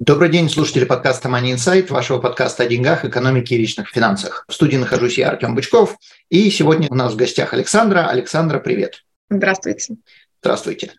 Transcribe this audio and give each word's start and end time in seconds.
Добрый 0.00 0.28
день, 0.28 0.48
слушатели 0.48 0.84
подкаста 0.84 1.28
Money 1.28 1.54
Insight, 1.54 1.88
вашего 1.92 2.20
подкаста 2.20 2.62
о 2.62 2.66
деньгах, 2.66 3.04
экономике 3.04 3.56
и 3.56 3.58
личных 3.58 3.88
финансах. 3.88 4.44
В 4.46 4.54
студии 4.54 4.76
нахожусь 4.76 5.18
я, 5.18 5.30
Артем 5.30 5.56
Бычков, 5.56 5.96
и 6.30 6.48
сегодня 6.50 6.86
у 6.88 6.94
нас 6.94 7.14
в 7.14 7.16
гостях 7.16 7.52
Александра. 7.52 8.06
Александра, 8.08 8.60
привет. 8.60 9.02
Здравствуйте. 9.28 9.96
Здравствуйте. 10.40 10.92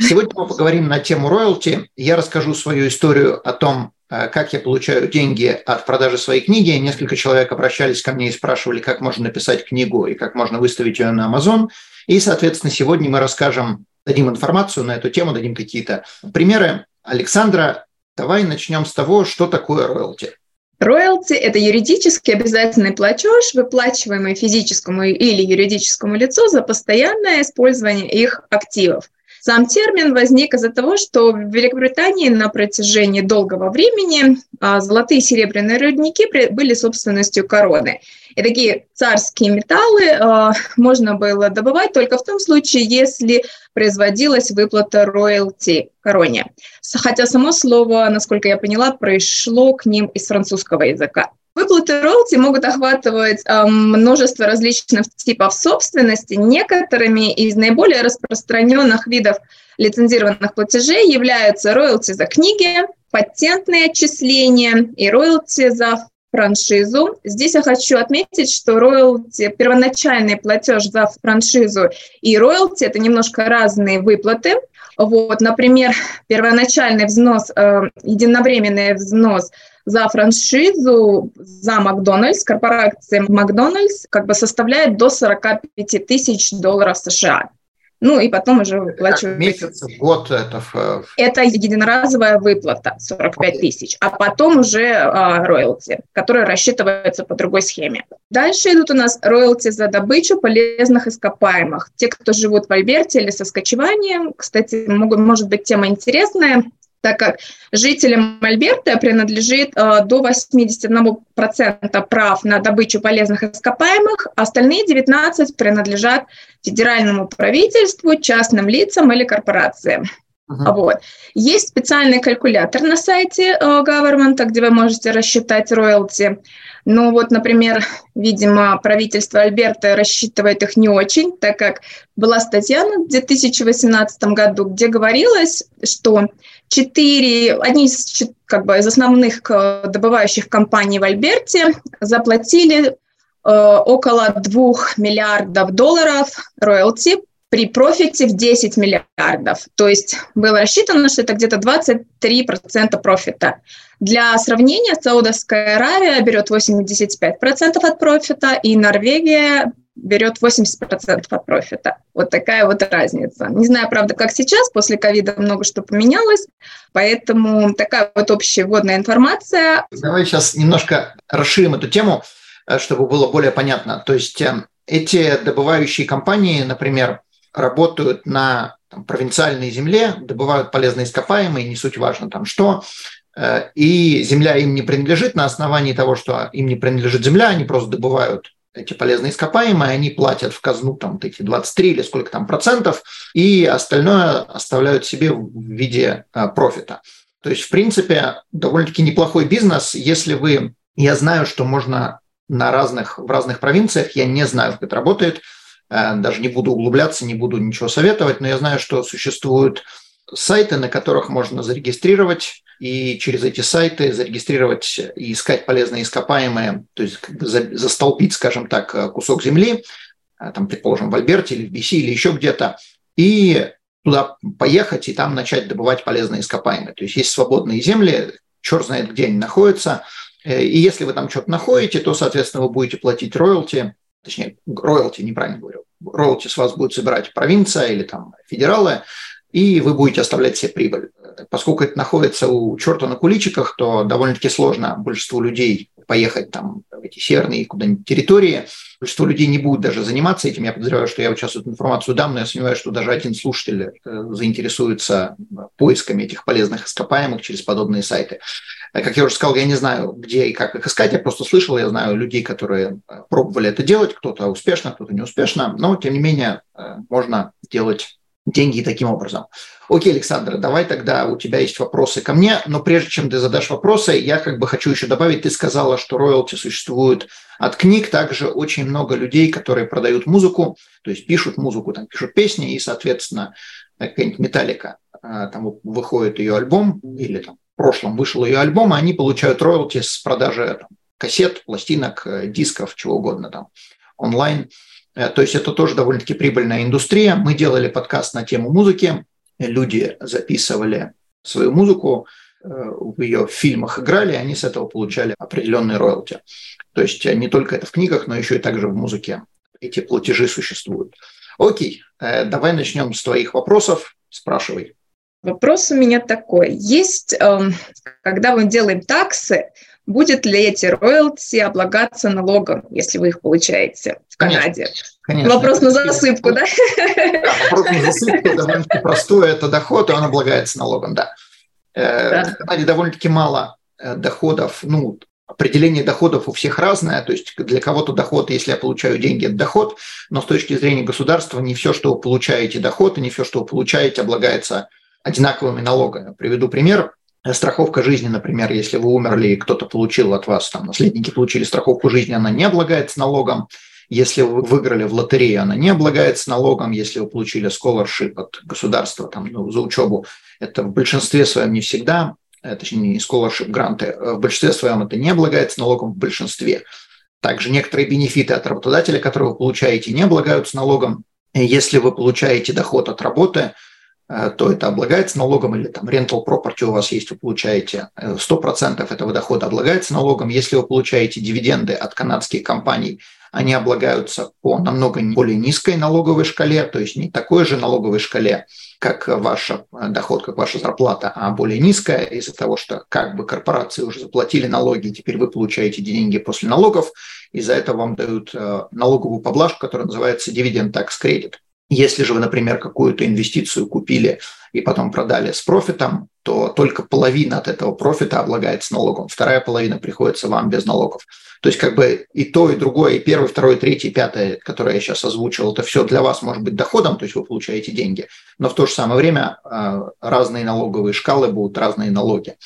Сегодня 0.00 0.30
мы 0.34 0.46
поговорим 0.46 0.88
на 0.88 1.00
тему 1.00 1.28
роялти. 1.28 1.90
Я 1.96 2.16
расскажу 2.16 2.54
свою 2.54 2.88
историю 2.88 3.46
о 3.46 3.52
том, 3.52 3.92
э, 4.08 4.28
как 4.28 4.54
я 4.54 4.60
получаю 4.60 5.06
деньги 5.06 5.48
от 5.66 5.84
продажи 5.84 6.16
своей 6.16 6.40
книги. 6.40 6.70
Несколько 6.70 7.14
человек 7.14 7.52
обращались 7.52 8.00
ко 8.00 8.12
мне 8.12 8.28
и 8.28 8.32
спрашивали, 8.32 8.80
как 8.80 9.02
можно 9.02 9.24
написать 9.24 9.66
книгу 9.66 10.06
и 10.06 10.14
как 10.14 10.34
можно 10.34 10.60
выставить 10.60 10.98
ее 10.98 11.10
на 11.10 11.30
Amazon. 11.30 11.68
И, 12.06 12.18
соответственно, 12.20 12.72
сегодня 12.72 13.10
мы 13.10 13.20
расскажем, 13.20 13.84
дадим 14.06 14.30
информацию 14.30 14.84
на 14.84 14.94
эту 14.96 15.10
тему, 15.10 15.34
дадим 15.34 15.54
какие-то 15.54 16.06
примеры. 16.32 16.86
Александра 17.02 17.85
Давай 18.16 18.44
начнем 18.44 18.86
с 18.86 18.94
того, 18.94 19.24
что 19.24 19.46
такое 19.46 19.86
роялти. 19.86 20.32
Роялти– 20.78 21.32
это 21.34 21.58
юридически 21.58 22.30
обязательный 22.30 22.92
платеж, 22.92 23.54
выплачиваемый 23.54 24.34
физическому 24.34 25.04
или 25.04 25.42
юридическому 25.42 26.16
лицу 26.16 26.48
за 26.48 26.62
постоянное 26.62 27.42
использование 27.42 28.10
их 28.10 28.42
активов. 28.50 29.10
Сам 29.46 29.66
термин 29.66 30.12
возник 30.12 30.54
из-за 30.54 30.70
того, 30.70 30.96
что 30.96 31.30
в 31.30 31.38
Великобритании 31.38 32.30
на 32.30 32.48
протяжении 32.48 33.20
долгого 33.20 33.70
времени 33.70 34.38
а, 34.58 34.80
золотые 34.80 35.18
и 35.18 35.20
серебряные 35.20 35.78
рудники 35.78 36.26
были 36.50 36.74
собственностью 36.74 37.46
короны. 37.46 38.00
И 38.34 38.42
такие 38.42 38.86
царские 38.92 39.52
металлы 39.52 40.10
а, 40.10 40.50
можно 40.76 41.14
было 41.14 41.48
добывать 41.48 41.92
только 41.92 42.18
в 42.18 42.24
том 42.24 42.40
случае, 42.40 42.86
если 42.86 43.44
производилась 43.72 44.50
выплата 44.50 45.06
роялти 45.06 45.90
короне. 46.00 46.46
Хотя 46.96 47.24
само 47.26 47.52
слово, 47.52 48.08
насколько 48.10 48.48
я 48.48 48.56
поняла, 48.56 48.90
пришло 48.90 49.74
к 49.74 49.86
ним 49.86 50.06
из 50.06 50.26
французского 50.26 50.82
языка. 50.82 51.30
Выплаты 51.56 52.02
роялти 52.02 52.36
могут 52.36 52.66
охватывать 52.66 53.42
множество 53.48 54.44
различных 54.44 55.06
типов 55.16 55.54
собственности. 55.54 56.34
Некоторыми 56.34 57.32
из 57.32 57.56
наиболее 57.56 58.02
распространенных 58.02 59.06
видов 59.06 59.38
лицензированных 59.78 60.54
платежей 60.54 61.10
являются 61.10 61.72
роялти 61.72 62.12
за 62.12 62.26
книги, 62.26 62.86
патентные 63.10 63.86
отчисления 63.86 64.90
и 64.96 65.08
роялти 65.08 65.70
за 65.70 66.06
франшизу. 66.36 67.18
Здесь 67.24 67.54
я 67.54 67.62
хочу 67.62 67.96
отметить, 67.96 68.52
что 68.52 68.78
роялти, 68.78 69.48
первоначальный 69.56 70.36
платеж 70.36 70.84
за 70.84 71.06
франшизу 71.22 71.88
и 72.20 72.36
роялти– 72.36 72.84
это 72.86 72.98
немножко 72.98 73.46
разные 73.46 74.00
выплаты. 74.00 74.56
Вот, 74.98 75.40
например, 75.40 75.92
первоначальный 76.26 77.06
взнос, 77.06 77.50
э, 77.54 77.80
единовременный 78.02 78.94
взнос 78.94 79.50
за 79.86 80.08
франшизу 80.08 81.30
за 81.36 81.80
Макдональдс, 81.80 82.44
корпорация 82.44 83.24
Макдональдс, 83.28 84.06
как 84.10 84.26
бы 84.26 84.34
составляет 84.34 84.96
до 84.96 85.08
45 85.08 86.06
тысяч 86.06 86.50
долларов 86.50 86.98
США. 86.98 87.50
Ну 88.00 88.20
и 88.20 88.28
потом 88.28 88.60
уже 88.60 88.80
выплачивают. 88.80 89.38
Месяц, 89.38 89.82
год 89.98 90.30
это? 90.30 90.62
Это 91.16 91.42
единоразовая 91.42 92.38
выплата 92.38 92.96
45 92.98 93.60
тысяч, 93.60 93.96
а 94.00 94.10
потом 94.10 94.58
уже 94.58 94.92
а, 94.92 95.44
роялти, 95.44 96.00
которые 96.12 96.44
рассчитываются 96.44 97.24
по 97.24 97.34
другой 97.34 97.62
схеме. 97.62 98.04
Дальше 98.30 98.72
идут 98.72 98.90
у 98.90 98.94
нас 98.94 99.18
роялти 99.22 99.70
за 99.70 99.88
добычу 99.88 100.38
полезных 100.38 101.06
ископаемых. 101.06 101.90
Те, 101.96 102.08
кто 102.08 102.32
живут 102.32 102.68
в 102.68 102.72
Альберте 102.72 103.20
или 103.20 103.30
со 103.30 103.44
скачиванием, 103.44 104.32
кстати, 104.36 104.86
могут, 104.88 105.18
может 105.18 105.48
быть 105.48 105.64
тема 105.64 105.86
интересная, 105.86 106.64
так 107.06 107.20
как 107.20 107.38
жителям 107.70 108.40
Альберта 108.42 108.96
принадлежит 108.96 109.70
э, 109.76 110.00
до 110.04 110.26
81% 110.26 112.06
прав 112.08 112.42
на 112.42 112.58
добычу 112.58 113.00
полезных 113.00 113.44
ископаемых, 113.44 114.26
а 114.34 114.42
остальные 114.42 114.86
19 114.86 115.56
принадлежат 115.56 116.24
федеральному 116.64 117.28
правительству, 117.28 118.16
частным 118.16 118.68
лицам 118.68 119.12
или 119.12 119.22
корпорациям. 119.22 120.02
Uh-huh. 120.50 120.74
Вот. 120.74 120.96
Есть 121.34 121.68
специальный 121.68 122.20
калькулятор 122.20 122.82
на 122.82 122.96
сайте 122.96 123.52
э, 123.52 123.64
government, 123.86 124.44
где 124.44 124.60
вы 124.60 124.70
можете 124.70 125.12
рассчитать 125.12 125.70
роялти. 125.70 126.38
Но 126.86 127.10
вот, 127.10 127.32
например, 127.32 127.84
видимо, 128.14 128.78
правительство 128.80 129.40
Альберта 129.40 129.96
рассчитывает 129.96 130.62
их 130.62 130.76
не 130.76 130.88
очень, 130.88 131.36
так 131.36 131.58
как 131.58 131.80
была 132.14 132.38
статья 132.38 132.84
в 132.84 133.08
2018 133.08 134.22
году, 134.26 134.66
где 134.66 134.86
говорилось, 134.86 135.64
что 135.82 136.28
четыре, 136.68 137.56
одни 137.56 137.86
из, 137.86 138.22
как 138.46 138.66
бы, 138.66 138.78
из 138.78 138.86
основных 138.86 139.42
э, 139.50 139.82
добывающих 139.88 140.48
компаний 140.48 141.00
в 141.00 141.02
Альберте 141.02 141.74
заплатили 142.00 142.86
э, 142.86 142.94
около 143.42 144.32
2 144.36 144.72
миллиардов 144.96 145.72
долларов 145.72 146.28
роялти 146.60 147.16
при 147.48 147.66
профите 147.66 148.26
в 148.26 148.36
10 148.36 148.76
миллиардов. 148.76 149.66
То 149.76 149.88
есть 149.88 150.16
было 150.34 150.60
рассчитано, 150.60 151.08
что 151.08 151.22
это 151.22 151.34
где-то 151.34 151.56
23% 151.56 153.00
профита. 153.00 153.60
Для 154.00 154.36
сравнения, 154.38 154.94
Саудовская 155.00 155.76
Аравия 155.76 156.20
берет 156.22 156.50
85% 156.50 157.78
от 157.82 157.98
профита, 157.98 158.54
и 158.62 158.76
Норвегия 158.76 159.72
берет 159.94 160.42
80% 160.42 161.26
от 161.30 161.46
профита. 161.46 161.96
Вот 162.12 162.30
такая 162.30 162.66
вот 162.66 162.82
разница. 162.82 163.46
Не 163.48 163.66
знаю, 163.66 163.88
правда, 163.88 164.14
как 164.14 164.30
сейчас, 164.30 164.70
после 164.70 164.98
ковида 164.98 165.34
много 165.38 165.64
что 165.64 165.82
поменялось, 165.82 166.46
поэтому 166.92 167.72
такая 167.74 168.12
вот 168.14 168.30
общая 168.30 168.66
вводная 168.66 168.96
информация. 168.96 169.86
Давай 169.90 170.26
сейчас 170.26 170.54
немножко 170.54 171.14
расширим 171.28 171.74
эту 171.74 171.88
тему, 171.88 172.22
э, 172.68 172.78
чтобы 172.78 173.06
было 173.06 173.28
более 173.28 173.52
понятно. 173.52 174.02
То 174.04 174.12
есть 174.12 174.42
э, 174.42 174.66
эти 174.86 175.38
добывающие 175.42 176.06
компании, 176.06 176.62
например, 176.62 177.22
работают 177.56 178.26
на 178.26 178.76
там, 178.88 179.04
провинциальной 179.04 179.70
земле, 179.70 180.14
добывают 180.20 180.70
полезные 180.70 181.04
ископаемые, 181.04 181.68
не 181.68 181.76
суть 181.76 181.96
важно 181.96 182.30
там 182.30 182.44
что, 182.44 182.84
э, 183.36 183.70
и 183.74 184.22
земля 184.22 184.56
им 184.56 184.74
не 184.74 184.82
принадлежит 184.82 185.34
на 185.34 185.44
основании 185.44 185.92
того, 185.92 186.14
что 186.14 186.50
им 186.52 186.66
не 186.66 186.76
принадлежит 186.76 187.24
земля, 187.24 187.48
они 187.48 187.64
просто 187.64 187.90
добывают 187.90 188.52
эти 188.74 188.92
полезные 188.92 189.32
ископаемые, 189.32 189.92
они 189.92 190.10
платят 190.10 190.52
в 190.52 190.60
казну 190.60 190.94
там 190.94 191.18
эти 191.22 191.42
23 191.42 191.90
или 191.90 192.02
сколько 192.02 192.30
там 192.30 192.46
процентов, 192.46 193.02
и 193.34 193.64
остальное 193.64 194.42
оставляют 194.42 195.06
себе 195.06 195.32
в 195.32 195.50
виде 195.58 196.26
э, 196.32 196.48
профита. 196.48 197.00
То 197.42 197.50
есть, 197.50 197.62
в 197.62 197.70
принципе, 197.70 198.42
довольно-таки 198.52 199.02
неплохой 199.02 199.46
бизнес, 199.46 199.94
если 199.94 200.34
вы... 200.34 200.74
Я 200.96 201.14
знаю, 201.14 201.46
что 201.46 201.64
можно 201.64 202.20
на 202.48 202.70
разных, 202.70 203.18
в 203.18 203.30
разных 203.30 203.60
провинциях, 203.60 204.12
я 204.12 204.24
не 204.24 204.46
знаю, 204.46 204.72
как 204.72 204.84
это 204.84 204.96
работает, 204.96 205.42
даже 205.88 206.40
не 206.40 206.48
буду 206.48 206.72
углубляться, 206.72 207.24
не 207.24 207.34
буду 207.34 207.58
ничего 207.58 207.88
советовать, 207.88 208.40
но 208.40 208.48
я 208.48 208.58
знаю, 208.58 208.78
что 208.78 209.02
существуют 209.02 209.84
сайты, 210.34 210.76
на 210.76 210.88
которых 210.88 211.28
можно 211.28 211.62
зарегистрировать 211.62 212.62
и 212.78 213.18
через 213.18 213.44
эти 213.44 213.60
сайты 213.60 214.12
зарегистрировать 214.12 215.00
и 215.16 215.32
искать 215.32 215.66
полезные 215.66 216.02
ископаемые, 216.02 216.84
то 216.94 217.02
есть 217.02 217.18
как 217.18 217.36
бы 217.36 217.46
застолпить, 217.46 218.34
скажем 218.34 218.66
так, 218.66 219.12
кусок 219.12 219.42
земли, 219.42 219.84
э, 220.40 220.52
там, 220.52 220.68
предположим, 220.68 221.10
в 221.10 221.14
Альберте 221.14 221.54
или 221.54 221.66
в 221.66 221.72
BC 221.72 221.96
или 221.98 222.10
еще 222.10 222.32
где-то, 222.32 222.78
и 223.16 223.70
туда 224.04 224.36
поехать 224.58 225.08
и 225.08 225.14
там 225.14 225.34
начать 225.34 225.68
добывать 225.68 226.04
полезные 226.04 226.40
ископаемые. 226.40 226.94
То 226.94 227.04
есть 227.04 227.16
есть 227.16 227.30
свободные 227.30 227.80
земли, 227.80 228.32
черт 228.60 228.86
знает, 228.86 229.10
где 229.10 229.26
они 229.26 229.38
находятся, 229.38 230.04
э, 230.44 230.62
и 230.62 230.78
если 230.78 231.04
вы 231.04 231.12
там 231.14 231.30
что-то 231.30 231.50
находите, 231.50 232.00
то, 232.00 232.12
соответственно, 232.14 232.64
вы 232.64 232.70
будете 232.70 232.98
платить 232.98 233.34
роялти 233.36 233.94
точнее, 234.26 234.56
роялти, 234.66 235.22
неправильно 235.22 235.58
говорю, 235.58 235.84
роялти 236.04 236.48
с 236.48 236.56
вас 236.56 236.74
будет 236.76 236.92
собирать 236.92 237.32
провинция 237.32 237.86
или 237.92 238.02
там 238.02 238.34
федералы, 238.46 239.02
и 239.52 239.80
вы 239.80 239.94
будете 239.94 240.20
оставлять 240.20 240.56
себе 240.58 240.72
прибыль. 240.72 241.10
Поскольку 241.48 241.84
это 241.84 241.96
находится 241.96 242.48
у 242.48 242.76
черта 242.76 243.06
на 243.06 243.14
куличиках, 243.14 243.76
то 243.76 244.04
довольно-таки 244.04 244.48
сложно 244.48 244.96
большинству 244.98 245.40
людей 245.40 245.90
поехать 246.06 246.50
там 246.50 246.82
в 246.90 247.00
эти 247.02 247.18
северные 247.18 247.66
куда-нибудь 247.66 248.06
территории, 248.06 248.66
большинство 249.00 249.26
людей 249.26 249.46
не 249.46 249.58
будут 249.58 249.80
даже 249.80 250.04
заниматься 250.04 250.48
этим. 250.48 250.64
Я 250.64 250.72
подозреваю, 250.72 251.06
что 251.08 251.22
я 251.22 251.34
сейчас 251.34 251.56
эту 251.56 251.70
информацию 251.70 252.14
дам, 252.14 252.34
но 252.34 252.40
я 252.40 252.46
сомневаюсь, 252.46 252.78
что 252.78 252.90
даже 252.90 253.10
один 253.10 253.34
слушатель 253.34 253.82
э, 253.82 253.90
заинтересуется 254.30 255.36
поисками 255.76 256.22
этих 256.24 256.44
полезных 256.44 256.86
ископаемых 256.86 257.42
через 257.42 257.62
подобные 257.62 258.02
сайты. 258.02 258.40
Э, 258.92 259.02
как 259.02 259.16
я 259.16 259.24
уже 259.24 259.34
сказал, 259.34 259.56
я 259.56 259.64
не 259.64 259.74
знаю, 259.74 260.12
где 260.12 260.46
и 260.46 260.52
как 260.52 260.74
их 260.74 260.86
искать, 260.86 261.12
я 261.12 261.18
просто 261.18 261.44
слышал, 261.44 261.78
я 261.78 261.88
знаю 261.88 262.16
людей, 262.16 262.42
которые 262.42 263.00
э, 263.08 263.22
пробовали 263.28 263.68
это 263.68 263.82
делать, 263.82 264.14
кто-то 264.14 264.46
успешно, 264.46 264.92
кто-то 264.92 265.12
не 265.12 265.22
успешно, 265.22 265.74
но 265.78 265.96
тем 265.96 266.14
не 266.14 266.20
менее 266.20 266.62
можно 267.08 267.52
делать 267.70 268.18
деньги 268.46 268.80
таким 268.80 269.10
образом. 269.10 269.46
Окей, 269.88 270.12
Александр, 270.12 270.58
давай 270.58 270.84
тогда 270.84 271.26
у 271.26 271.36
тебя 271.36 271.58
есть 271.58 271.78
вопросы 271.78 272.20
ко 272.20 272.32
мне, 272.32 272.60
но 272.66 272.80
прежде 272.80 273.10
чем 273.10 273.30
ты 273.30 273.38
задашь 273.38 273.70
вопросы, 273.70 274.12
я 274.12 274.38
как 274.38 274.58
бы 274.58 274.66
хочу 274.66 274.90
еще 274.90 275.06
добавить, 275.06 275.42
ты 275.42 275.50
сказала, 275.50 275.98
что 275.98 276.18
роялти 276.18 276.54
существует 276.54 277.28
от 277.58 277.76
книг, 277.76 278.10
также 278.10 278.48
очень 278.48 278.84
много 278.84 279.14
людей, 279.14 279.50
которые 279.50 279.86
продают 279.86 280.26
музыку, 280.26 280.76
то 281.02 281.10
есть 281.10 281.26
пишут 281.26 281.56
музыку, 281.56 281.92
там 281.92 282.06
пишут 282.06 282.34
песни, 282.34 282.74
и, 282.74 282.78
соответственно, 282.78 283.54
какая-нибудь 283.98 284.38
Металлика, 284.40 284.98
а, 285.22 285.46
там 285.48 285.74
выходит 285.84 286.38
ее 286.38 286.56
альбом, 286.56 287.00
или 287.18 287.38
там 287.38 287.58
в 287.74 287.76
прошлом 287.76 288.16
вышел 288.16 288.44
ее 288.44 288.58
альбом, 288.58 288.94
и 288.94 288.98
они 288.98 289.12
получают 289.12 289.62
роялти 289.62 290.00
с 290.00 290.18
продажи 290.18 290.78
там, 290.80 290.88
кассет, 291.18 291.64
пластинок, 291.64 292.26
э, 292.26 292.46
дисков, 292.48 292.94
чего 292.94 293.16
угодно 293.16 293.50
там 293.50 293.68
онлайн. 294.16 294.68
Э, 295.16 295.30
то 295.30 295.42
есть 295.42 295.56
это 295.56 295.72
тоже 295.72 295.96
довольно-таки 295.96 296.34
прибыльная 296.34 296.84
индустрия. 296.84 297.34
Мы 297.34 297.54
делали 297.54 297.88
подкаст 297.88 298.34
на 298.34 298.44
тему 298.44 298.72
музыки. 298.72 299.24
Люди 299.58 300.16
записывали 300.20 301.12
свою 301.42 301.72
музыку, 301.72 302.28
э, 302.62 302.68
в 302.68 303.20
ее 303.20 303.48
фильмах 303.48 303.98
играли, 303.98 304.34
они 304.34 304.54
с 304.54 304.64
этого 304.64 304.86
получали 304.86 305.34
определенные 305.38 305.96
роялти. 305.96 306.40
То 306.92 307.02
есть 307.02 307.24
э, 307.24 307.34
не 307.34 307.48
только 307.48 307.76
это 307.76 307.86
в 307.86 307.90
книгах, 307.90 308.26
но 308.26 308.36
еще 308.36 308.56
и 308.56 308.60
также 308.60 308.88
в 308.88 308.94
музыке 308.94 309.42
эти 309.80 310.00
платежи 310.00 310.46
существуют. 310.48 311.14
Окей, 311.58 312.02
давай 312.18 312.72
начнем 312.72 313.12
с 313.12 313.22
твоих 313.22 313.54
вопросов. 313.54 314.16
Спрашивай. 314.30 314.94
Вопрос 315.42 315.90
у 315.90 315.94
меня 315.94 316.20
такой. 316.20 316.72
Есть, 316.72 317.34
эм, 317.38 317.74
когда 318.22 318.54
мы 318.54 318.64
делаем 318.64 319.00
таксы, 319.00 319.70
будет 320.06 320.46
ли 320.46 320.60
эти 320.60 320.86
роялти 320.86 321.56
облагаться 321.56 322.30
налогом, 322.30 322.84
если 322.90 323.18
вы 323.18 323.28
их 323.28 323.40
получаете 323.40 324.20
в 324.28 324.36
Канаде? 324.36 324.88
Конечно. 325.22 325.54
Вопрос 325.54 325.80
на 325.80 325.90
засыпку, 325.90 326.52
да? 326.52 326.64
да 326.96 327.54
вопрос 327.70 327.90
на 327.90 328.00
засыпку 328.12 328.56
довольно-таки 328.56 328.98
простой. 329.02 329.50
Это 329.50 329.68
доход, 329.68 330.10
и 330.10 330.12
он 330.12 330.24
облагается 330.24 330.78
налогом, 330.78 331.14
да. 331.14 331.34
Э, 331.94 332.30
да. 332.30 332.44
В 332.44 332.56
Канаде 332.58 332.84
довольно-таки 332.84 333.28
мало 333.28 333.76
э, 333.98 334.14
доходов, 334.14 334.80
ну, 334.82 335.18
определение 335.46 336.04
доходов 336.04 336.48
у 336.48 336.52
всех 336.52 336.78
разное, 336.78 337.22
то 337.22 337.32
есть 337.32 337.54
для 337.56 337.80
кого-то 337.80 338.12
доход, 338.12 338.50
если 338.50 338.72
я 338.72 338.76
получаю 338.76 339.18
деньги, 339.18 339.46
это 339.46 339.54
доход, 339.54 339.96
но 340.28 340.42
с 340.42 340.44
точки 340.44 340.76
зрения 340.76 341.02
государства 341.02 341.60
не 341.60 341.74
все, 341.74 341.92
что 341.92 342.14
вы 342.14 342.20
получаете 342.20 342.80
доход, 342.80 343.16
и 343.16 343.20
не 343.20 343.30
все, 343.30 343.44
что 343.44 343.60
вы 343.60 343.66
получаете, 343.66 344.22
облагается 344.22 344.88
одинаковыми 345.22 345.80
налогами. 345.80 346.34
Приведу 346.34 346.68
пример 346.68 347.14
страховка 347.52 348.02
жизни, 348.02 348.28
например, 348.28 348.72
если 348.72 348.96
вы 348.96 349.08
умерли 349.10 349.48
и 349.48 349.56
кто-то 349.56 349.86
получил 349.86 350.34
от 350.34 350.46
вас, 350.46 350.70
там, 350.70 350.86
наследники 350.86 351.30
получили 351.30 351.64
страховку 351.64 352.10
жизни, 352.10 352.32
она 352.32 352.50
не 352.50 352.64
облагается 352.64 353.18
налогом. 353.18 353.68
Если 354.08 354.42
вы 354.42 354.62
выиграли 354.62 355.04
в 355.04 355.12
лотерею, 355.12 355.62
она 355.62 355.74
не 355.74 355.88
облагается 355.88 356.50
налогом. 356.50 356.92
Если 356.92 357.18
вы 357.18 357.26
получили 357.26 357.68
scholarship 357.68 358.34
от 358.36 358.60
государства 358.64 359.28
там, 359.28 359.46
ну, 359.46 359.70
за 359.70 359.80
учебу, 359.80 360.26
это 360.60 360.82
в 360.82 360.92
большинстве 360.92 361.44
своем 361.44 361.72
не 361.72 361.80
всегда, 361.80 362.34
э, 362.62 362.76
точнее 362.76 363.14
не 363.14 363.18
scholarship, 363.18 363.68
гранты, 363.68 364.06
э, 364.06 364.34
в 364.34 364.40
большинстве 364.40 364.72
своем 364.72 365.02
это 365.02 365.16
не 365.16 365.30
облагается 365.30 365.80
налогом 365.80 366.12
в 366.12 366.16
большинстве. 366.16 366.84
Также 367.40 367.70
некоторые 367.70 368.08
бенефиты 368.08 368.54
от 368.54 368.66
работодателя, 368.66 369.18
которые 369.18 369.50
вы 369.50 369.56
получаете, 369.56 370.12
не 370.12 370.22
облагаются 370.22 370.76
налогом. 370.76 371.24
Если 371.52 371.98
вы 371.98 372.14
получаете 372.14 372.72
доход 372.72 373.08
от 373.08 373.20
работы, 373.22 373.72
то 374.28 374.72
это 374.72 374.88
облагается 374.88 375.38
налогом, 375.38 375.76
или 375.76 375.86
там 375.86 376.08
rental 376.08 376.44
property 376.44 376.84
у 376.84 376.90
вас 376.90 377.12
есть, 377.12 377.30
вы 377.30 377.36
получаете 377.36 378.08
100% 378.16 378.96
э, 378.98 379.14
этого 379.14 379.32
дохода 379.32 379.66
облагается 379.66 380.14
налогом. 380.14 380.48
Если 380.48 380.74
вы 380.74 380.84
получаете 380.84 381.40
дивиденды 381.40 381.92
от 381.92 382.14
канадских 382.14 382.64
компаний, 382.64 383.20
они 383.52 383.72
облагаются 383.72 384.50
по 384.62 384.78
намного 384.78 385.20
более 385.22 385.56
низкой 385.56 385.96
налоговой 385.96 386.44
шкале, 386.44 386.82
то 386.82 386.98
есть 386.98 387.14
не 387.14 387.30
такой 387.30 387.64
же 387.64 387.76
налоговой 387.76 388.18
шкале, 388.18 388.66
как 388.98 389.28
ваш 389.28 389.70
э, 389.70 389.84
доход, 390.08 390.44
как 390.44 390.56
ваша 390.56 390.80
зарплата, 390.80 391.32
а 391.32 391.52
более 391.52 391.78
низкая 391.78 392.24
из-за 392.24 392.52
того, 392.52 392.76
что 392.76 393.04
как 393.08 393.36
бы 393.36 393.46
корпорации 393.46 394.02
уже 394.02 394.18
заплатили 394.18 394.66
налоги, 394.66 395.10
теперь 395.10 395.38
вы 395.38 395.48
получаете 395.48 396.02
деньги 396.02 396.38
после 396.38 396.68
налогов, 396.68 397.12
и 397.52 397.60
за 397.60 397.74
это 397.74 397.94
вам 397.94 398.16
дают 398.16 398.52
налоговую 398.90 399.40
поблажку, 399.40 399.78
которая 399.78 400.06
называется 400.06 400.50
dividend 400.50 400.90
tax 400.90 401.10
credit. 401.22 401.54
Если 401.88 402.24
же 402.24 402.34
вы, 402.34 402.40
например, 402.40 402.78
какую-то 402.78 403.24
инвестицию 403.24 403.86
купили 403.86 404.40
и 404.72 404.80
потом 404.80 405.12
продали 405.12 405.52
с 405.52 405.62
профитом, 405.62 406.28
то 406.42 406.68
только 406.68 407.02
половина 407.02 407.58
от 407.58 407.68
этого 407.68 407.92
профита 407.92 408.40
облагается 408.40 408.92
налогом, 408.92 409.28
вторая 409.28 409.60
половина 409.60 409.98
приходится 409.98 410.48
вам 410.48 410.68
без 410.68 410.84
налогов. 410.84 411.24
То 411.62 411.68
есть 411.68 411.78
как 411.78 411.94
бы 411.94 412.26
и 412.32 412.44
то, 412.44 412.70
и 412.70 412.76
другое, 412.76 413.14
и 413.14 413.18
первое, 413.18 413.48
второе, 413.48 413.76
третье, 413.76 414.10
пятое, 414.10 414.56
которое 414.56 414.96
я 414.96 415.00
сейчас 415.00 415.24
озвучил, 415.24 415.72
это 415.72 415.82
все 415.82 416.04
для 416.04 416.22
вас 416.22 416.42
может 416.42 416.62
быть 416.62 416.74
доходом, 416.74 417.16
то 417.16 417.24
есть 417.24 417.34
вы 417.34 417.44
получаете 417.44 417.92
деньги, 417.92 418.28
но 418.58 418.68
в 418.68 418.74
то 418.74 418.86
же 418.86 418.92
самое 418.92 419.18
время 419.18 419.58
э, 419.64 420.02
разные 420.20 420.64
налоговые 420.64 421.14
шкалы 421.14 421.48
будут 421.48 421.78
разные 421.78 422.10
налоги. 422.10 422.56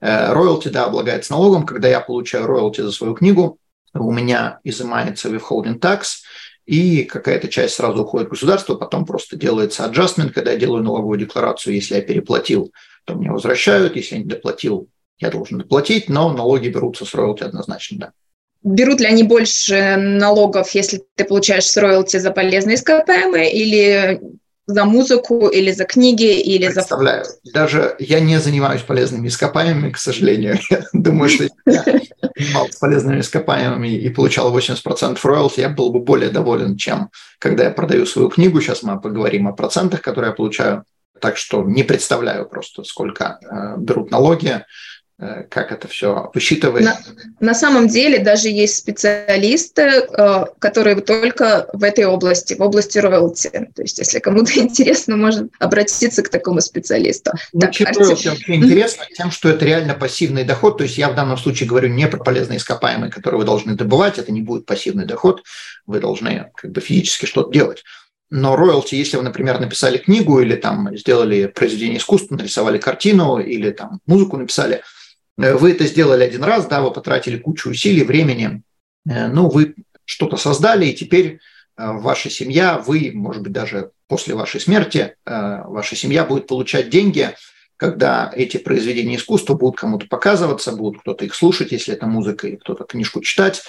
Э, 0.00 0.32
роялти, 0.32 0.68
да, 0.68 0.86
облагается 0.86 1.32
налогом. 1.32 1.66
Когда 1.66 1.88
я 1.88 2.00
получаю 2.00 2.46
роялти 2.46 2.80
за 2.80 2.92
свою 2.92 3.14
книгу, 3.14 3.58
у 3.92 4.12
меня 4.12 4.60
изымается 4.62 5.28
withholding 5.28 5.78
tax– 5.80 6.02
и 6.68 7.04
какая-то 7.04 7.48
часть 7.48 7.76
сразу 7.76 8.02
уходит 8.02 8.28
в 8.28 8.32
государство, 8.32 8.74
потом 8.74 9.06
просто 9.06 9.36
делается 9.36 9.84
adjustment, 9.84 10.34
когда 10.34 10.52
я 10.52 10.58
делаю 10.58 10.84
налоговую 10.84 11.18
декларацию, 11.18 11.74
если 11.74 11.94
я 11.94 12.02
переплатил, 12.02 12.74
то 13.06 13.14
мне 13.14 13.30
возвращают, 13.30 13.96
если 13.96 14.16
я 14.16 14.20
не 14.20 14.28
доплатил, 14.28 14.90
я 15.18 15.30
должен 15.30 15.60
доплатить, 15.60 16.10
но 16.10 16.30
налоги 16.30 16.68
берутся 16.68 17.06
с 17.06 17.14
роялти 17.14 17.42
однозначно, 17.42 17.98
да. 17.98 18.12
Берут 18.62 19.00
ли 19.00 19.06
они 19.06 19.22
больше 19.22 19.96
налогов, 19.96 20.74
если 20.74 21.02
ты 21.14 21.24
получаешь 21.24 21.64
с 21.64 21.76
роялти 21.78 22.18
за 22.18 22.32
полезные 22.32 22.74
ископаемые, 22.74 23.50
или 23.50 24.20
за 24.68 24.84
музыку 24.84 25.48
или 25.48 25.72
за 25.72 25.86
книги 25.86 26.38
или 26.40 26.68
Представляю. 26.68 27.24
за... 27.24 27.52
Даже 27.52 27.96
я 27.98 28.20
не 28.20 28.38
занимаюсь 28.38 28.82
полезными 28.82 29.28
ископаемыми, 29.28 29.90
к 29.90 29.98
сожалению. 29.98 30.58
Я 30.70 30.84
думаю, 30.92 31.30
что 31.30 31.48
я 31.64 31.84
занимался 32.36 32.78
полезными 32.78 33.20
ископаемыми 33.20 33.88
и 33.88 34.08
получал 34.10 34.56
80% 34.56 35.18
роялти, 35.22 35.60
я 35.60 35.70
был 35.70 35.90
бы 35.90 36.00
более 36.00 36.30
доволен, 36.30 36.76
чем 36.76 37.10
когда 37.38 37.64
я 37.64 37.70
продаю 37.70 38.04
свою 38.04 38.28
книгу. 38.28 38.60
Сейчас 38.60 38.82
мы 38.82 39.00
поговорим 39.00 39.48
о 39.48 39.52
процентах, 39.52 40.02
которые 40.02 40.30
я 40.30 40.36
получаю. 40.36 40.84
Так 41.18 41.38
что 41.38 41.62
не 41.64 41.82
представляю 41.82 42.46
просто, 42.46 42.84
сколько 42.84 43.38
э, 43.40 43.76
берут 43.78 44.10
налоги. 44.10 44.64
Э, 45.20 45.42
как 45.50 45.72
это 45.72 45.88
все 45.88 46.30
высчитывается? 46.32 46.96
На, 47.40 47.48
на 47.48 47.54
самом 47.54 47.88
деле 47.88 48.20
даже 48.20 48.48
есть 48.48 48.76
специалисты, 48.76 49.82
э, 49.82 50.44
которые 50.60 51.00
только 51.00 51.68
в 51.72 51.82
этой 51.82 52.04
области, 52.04 52.54
в 52.54 52.62
области 52.62 52.98
роялти. 52.98 53.68
То 53.74 53.82
есть, 53.82 53.98
если 53.98 54.20
кому-то 54.20 54.52
интересно, 54.60 55.16
можно 55.16 55.48
обратиться 55.58 56.22
к 56.22 56.28
такому 56.28 56.60
специалисту. 56.60 57.32
Лучше 57.52 57.84
так, 57.84 57.96
роялти 57.96 58.28
вообще 58.28 58.54
интересно 58.54 59.04
тем, 59.12 59.32
что 59.32 59.48
это 59.48 59.64
реально 59.64 59.94
пассивный 59.94 60.44
доход. 60.44 60.78
То 60.78 60.84
есть, 60.84 60.96
я 60.98 61.08
в 61.08 61.16
данном 61.16 61.36
случае 61.36 61.68
говорю 61.68 61.88
не 61.88 62.06
про 62.06 62.22
полезные 62.22 62.58
ископаемые, 62.58 63.10
которые 63.10 63.40
вы 63.40 63.44
должны 63.44 63.74
добывать. 63.74 64.18
Это 64.18 64.30
не 64.30 64.42
будет 64.42 64.66
пассивный 64.66 65.04
доход. 65.04 65.42
Вы 65.86 65.98
должны 65.98 66.52
как 66.54 66.70
бы 66.70 66.80
физически 66.80 67.26
что-то 67.26 67.50
делать. 67.50 67.82
Но 68.30 68.54
роялти, 68.54 68.94
если 68.94 69.16
вы, 69.16 69.24
например, 69.24 69.58
написали 69.58 69.98
книгу 69.98 70.38
или 70.40 70.54
там 70.54 70.96
сделали 70.96 71.46
произведение 71.46 71.98
искусства, 71.98 72.36
нарисовали 72.36 72.78
картину 72.78 73.38
или 73.38 73.72
там 73.72 73.98
музыку 74.06 74.36
написали– 74.36 74.82
вы 75.38 75.72
это 75.72 75.86
сделали 75.86 76.24
один 76.24 76.42
раз, 76.42 76.66
да, 76.66 76.82
вы 76.82 76.90
потратили 76.90 77.38
кучу 77.38 77.70
усилий, 77.70 78.02
времени, 78.02 78.62
э, 79.08 79.28
ну, 79.28 79.48
вы 79.48 79.76
что-то 80.04 80.36
создали, 80.36 80.86
и 80.86 80.94
теперь 80.94 81.38
э, 81.76 81.92
ваша 81.92 82.28
семья, 82.28 82.78
вы, 82.78 83.12
может 83.14 83.42
быть, 83.42 83.52
даже 83.52 83.92
после 84.08 84.34
вашей 84.34 84.58
смерти, 84.58 85.16
ваша 85.26 85.94
семья 85.94 86.24
будет 86.24 86.46
получать 86.46 86.88
деньги, 86.88 87.34
когда 87.76 88.32
эти 88.34 88.56
произведения 88.56 89.16
искусства 89.16 89.52
будут 89.52 89.78
кому-то 89.78 90.06
показываться, 90.08 90.72
будут 90.72 91.02
кто-то 91.02 91.26
их 91.26 91.34
слушать, 91.34 91.72
если 91.72 91.92
это 91.92 92.06
музыка, 92.06 92.48
или 92.48 92.56
кто-то 92.56 92.84
книжку 92.84 93.20
читать 93.20 93.62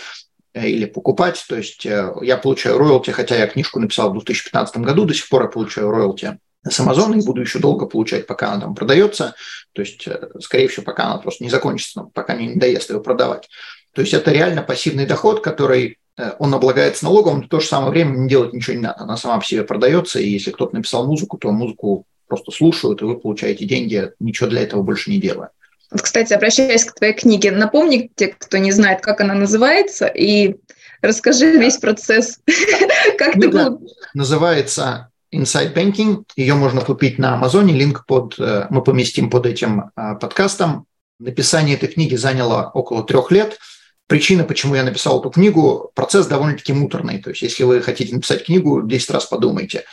или 0.53 0.85
покупать. 0.85 1.43
То 1.49 1.57
есть 1.57 1.83
я 1.83 2.37
получаю 2.41 2.77
роялти, 2.77 3.11
хотя 3.11 3.35
я 3.35 3.47
книжку 3.47 3.81
написал 3.81 4.11
в 4.11 4.13
2015 4.13 4.77
году, 4.77 5.03
до 5.03 5.13
сих 5.13 5.27
пор 5.27 5.41
я 5.43 5.47
получаю 5.49 5.91
роялти 5.91 6.39
с 6.67 6.79
Amazon 6.79 7.17
и 7.17 7.25
буду 7.25 7.41
еще 7.41 7.59
долго 7.59 7.85
получать, 7.85 8.27
пока 8.27 8.51
она 8.51 8.61
там 8.61 8.75
продается. 8.75 9.35
То 9.73 9.81
есть, 9.81 10.07
э, 10.07 10.29
скорее 10.41 10.67
всего, 10.67 10.83
пока 10.83 11.05
она 11.05 11.17
просто 11.17 11.43
не 11.43 11.49
закончится, 11.49 12.07
пока 12.13 12.35
не 12.35 12.49
надоест 12.49 12.89
его 12.89 12.99
продавать. 12.99 13.49
То 13.93 14.01
есть 14.01 14.13
это 14.13 14.31
реально 14.31 14.61
пассивный 14.61 15.05
доход, 15.05 15.41
который 15.41 15.97
э, 16.17 16.31
он 16.39 16.53
облагается 16.53 17.05
налогом, 17.05 17.37
но 17.37 17.43
в 17.43 17.47
то 17.47 17.59
же 17.59 17.67
самое 17.67 17.91
время 17.91 18.17
не 18.17 18.29
делать 18.29 18.53
ничего 18.53 18.75
не 18.75 18.83
надо. 18.83 18.99
Она 18.99 19.17
сама 19.17 19.39
по 19.39 19.45
себе 19.45 19.63
продается, 19.63 20.19
и 20.19 20.29
если 20.29 20.51
кто-то 20.51 20.75
написал 20.75 21.07
музыку, 21.07 21.37
то 21.37 21.51
музыку 21.51 22.05
просто 22.27 22.51
слушают, 22.51 23.01
и 23.01 23.05
вы 23.05 23.17
получаете 23.19 23.65
деньги, 23.65 24.11
ничего 24.19 24.49
для 24.49 24.61
этого 24.61 24.83
больше 24.83 25.09
не 25.09 25.19
делая. 25.19 25.49
Кстати, 25.89 26.33
обращаясь 26.33 26.85
к 26.85 26.93
твоей 26.93 27.13
книге, 27.13 27.51
напомни 27.51 28.11
те, 28.13 28.27
кто 28.27 28.57
не 28.57 28.71
знает, 28.71 29.01
как 29.01 29.21
она 29.21 29.33
называется, 29.33 30.05
и 30.05 30.55
Расскажи 31.01 31.57
весь 31.57 31.77
процесс. 31.77 32.39
Как 33.17 33.33
ты 33.33 33.49
был? 33.49 33.81
Называется 34.13 35.09
Inside 35.33 35.73
Banking. 35.73 36.23
Ее 36.35 36.55
можно 36.55 36.81
купить 36.81 37.19
на 37.19 37.35
Амазоне. 37.35 37.73
Линк 37.73 38.05
под, 38.05 38.39
э, 38.39 38.67
мы 38.69 38.83
поместим 38.83 39.29
под 39.29 39.45
этим 39.45 39.91
э, 39.95 40.15
подкастом. 40.19 40.85
Написание 41.19 41.75
этой 41.75 41.89
книги 41.89 42.15
заняло 42.15 42.71
около 42.73 43.03
трех 43.03 43.31
лет. 43.31 43.59
Причина, 44.07 44.43
почему 44.43 44.73
я 44.75 44.83
написал 44.83 45.19
эту 45.19 45.29
книгу, 45.29 45.91
процесс 45.93 46.25
довольно-таки 46.25 46.73
муторный. 46.73 47.19
То 47.19 47.29
есть, 47.29 47.43
если 47.43 47.63
вы 47.63 47.81
хотите 47.81 48.15
написать 48.15 48.45
книгу, 48.45 48.81
10 48.81 49.11
раз 49.11 49.25
подумайте. 49.27 49.83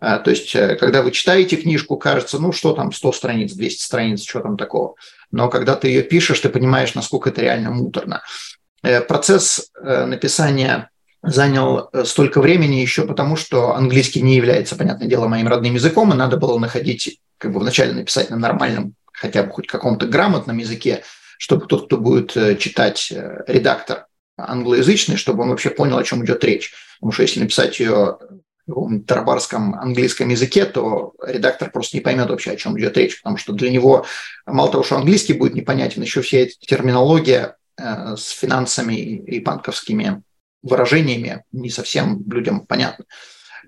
Э, 0.00 0.18
то 0.22 0.30
есть, 0.30 0.52
когда 0.52 1.02
вы 1.02 1.10
читаете 1.10 1.56
книжку, 1.56 1.96
кажется, 1.96 2.38
ну 2.38 2.52
что 2.52 2.74
там, 2.74 2.92
100 2.92 3.12
страниц, 3.12 3.52
200 3.54 3.82
страниц, 3.82 4.22
что 4.22 4.40
там 4.40 4.58
такого. 4.58 4.96
Но 5.30 5.48
когда 5.48 5.74
ты 5.74 5.88
ее 5.88 6.02
пишешь, 6.02 6.40
ты 6.40 6.50
понимаешь, 6.50 6.94
насколько 6.94 7.30
это 7.30 7.40
реально 7.40 7.70
муторно. 7.70 8.22
Процесс 9.06 9.70
написания 9.80 10.90
занял 11.22 11.88
э, 11.92 12.04
столько 12.04 12.40
времени 12.40 12.76
еще 12.76 13.06
потому, 13.06 13.36
что 13.36 13.74
английский 13.74 14.20
не 14.20 14.36
является, 14.36 14.76
понятное 14.76 15.08
дело, 15.08 15.28
моим 15.28 15.48
родным 15.48 15.74
языком, 15.74 16.12
и 16.12 16.16
надо 16.16 16.36
было 16.36 16.58
находить, 16.58 17.20
как 17.38 17.52
бы 17.52 17.60
вначале 17.60 17.92
написать 17.92 18.30
на 18.30 18.36
нормальном, 18.36 18.94
хотя 19.12 19.44
бы 19.44 19.52
хоть 19.52 19.68
каком-то 19.68 20.06
грамотном 20.06 20.58
языке, 20.58 21.04
чтобы 21.38 21.66
тот, 21.66 21.86
кто 21.86 21.96
будет 21.96 22.36
э, 22.36 22.56
читать 22.56 23.12
э, 23.12 23.44
редактор 23.46 24.06
англоязычный, 24.36 25.16
чтобы 25.16 25.44
он 25.44 25.50
вообще 25.50 25.70
понял, 25.70 25.98
о 25.98 26.04
чем 26.04 26.24
идет 26.24 26.42
речь. 26.42 26.72
Потому 26.98 27.12
что 27.12 27.22
если 27.22 27.40
написать 27.40 27.78
ее 27.78 28.18
в 28.66 29.00
тарабарском 29.02 29.74
английском 29.74 30.28
языке, 30.28 30.64
то 30.64 31.14
редактор 31.24 31.70
просто 31.70 31.96
не 31.96 32.00
поймет 32.00 32.30
вообще, 32.30 32.52
о 32.52 32.56
чем 32.56 32.78
идет 32.78 32.96
речь, 32.96 33.20
потому 33.20 33.36
что 33.36 33.52
для 33.52 33.70
него 33.70 34.06
мало 34.46 34.70
того, 34.70 34.84
что 34.84 34.96
английский 34.96 35.32
будет 35.32 35.54
непонятен, 35.54 36.02
еще 36.02 36.22
вся 36.22 36.38
эта 36.38 36.52
терминология 36.60 37.56
с 37.76 38.30
финансами 38.30 38.94
и 38.94 39.40
банковскими 39.40 40.22
выражениями 40.62 41.44
не 41.52 41.70
совсем 41.70 42.22
людям 42.30 42.66
понятно. 42.66 43.04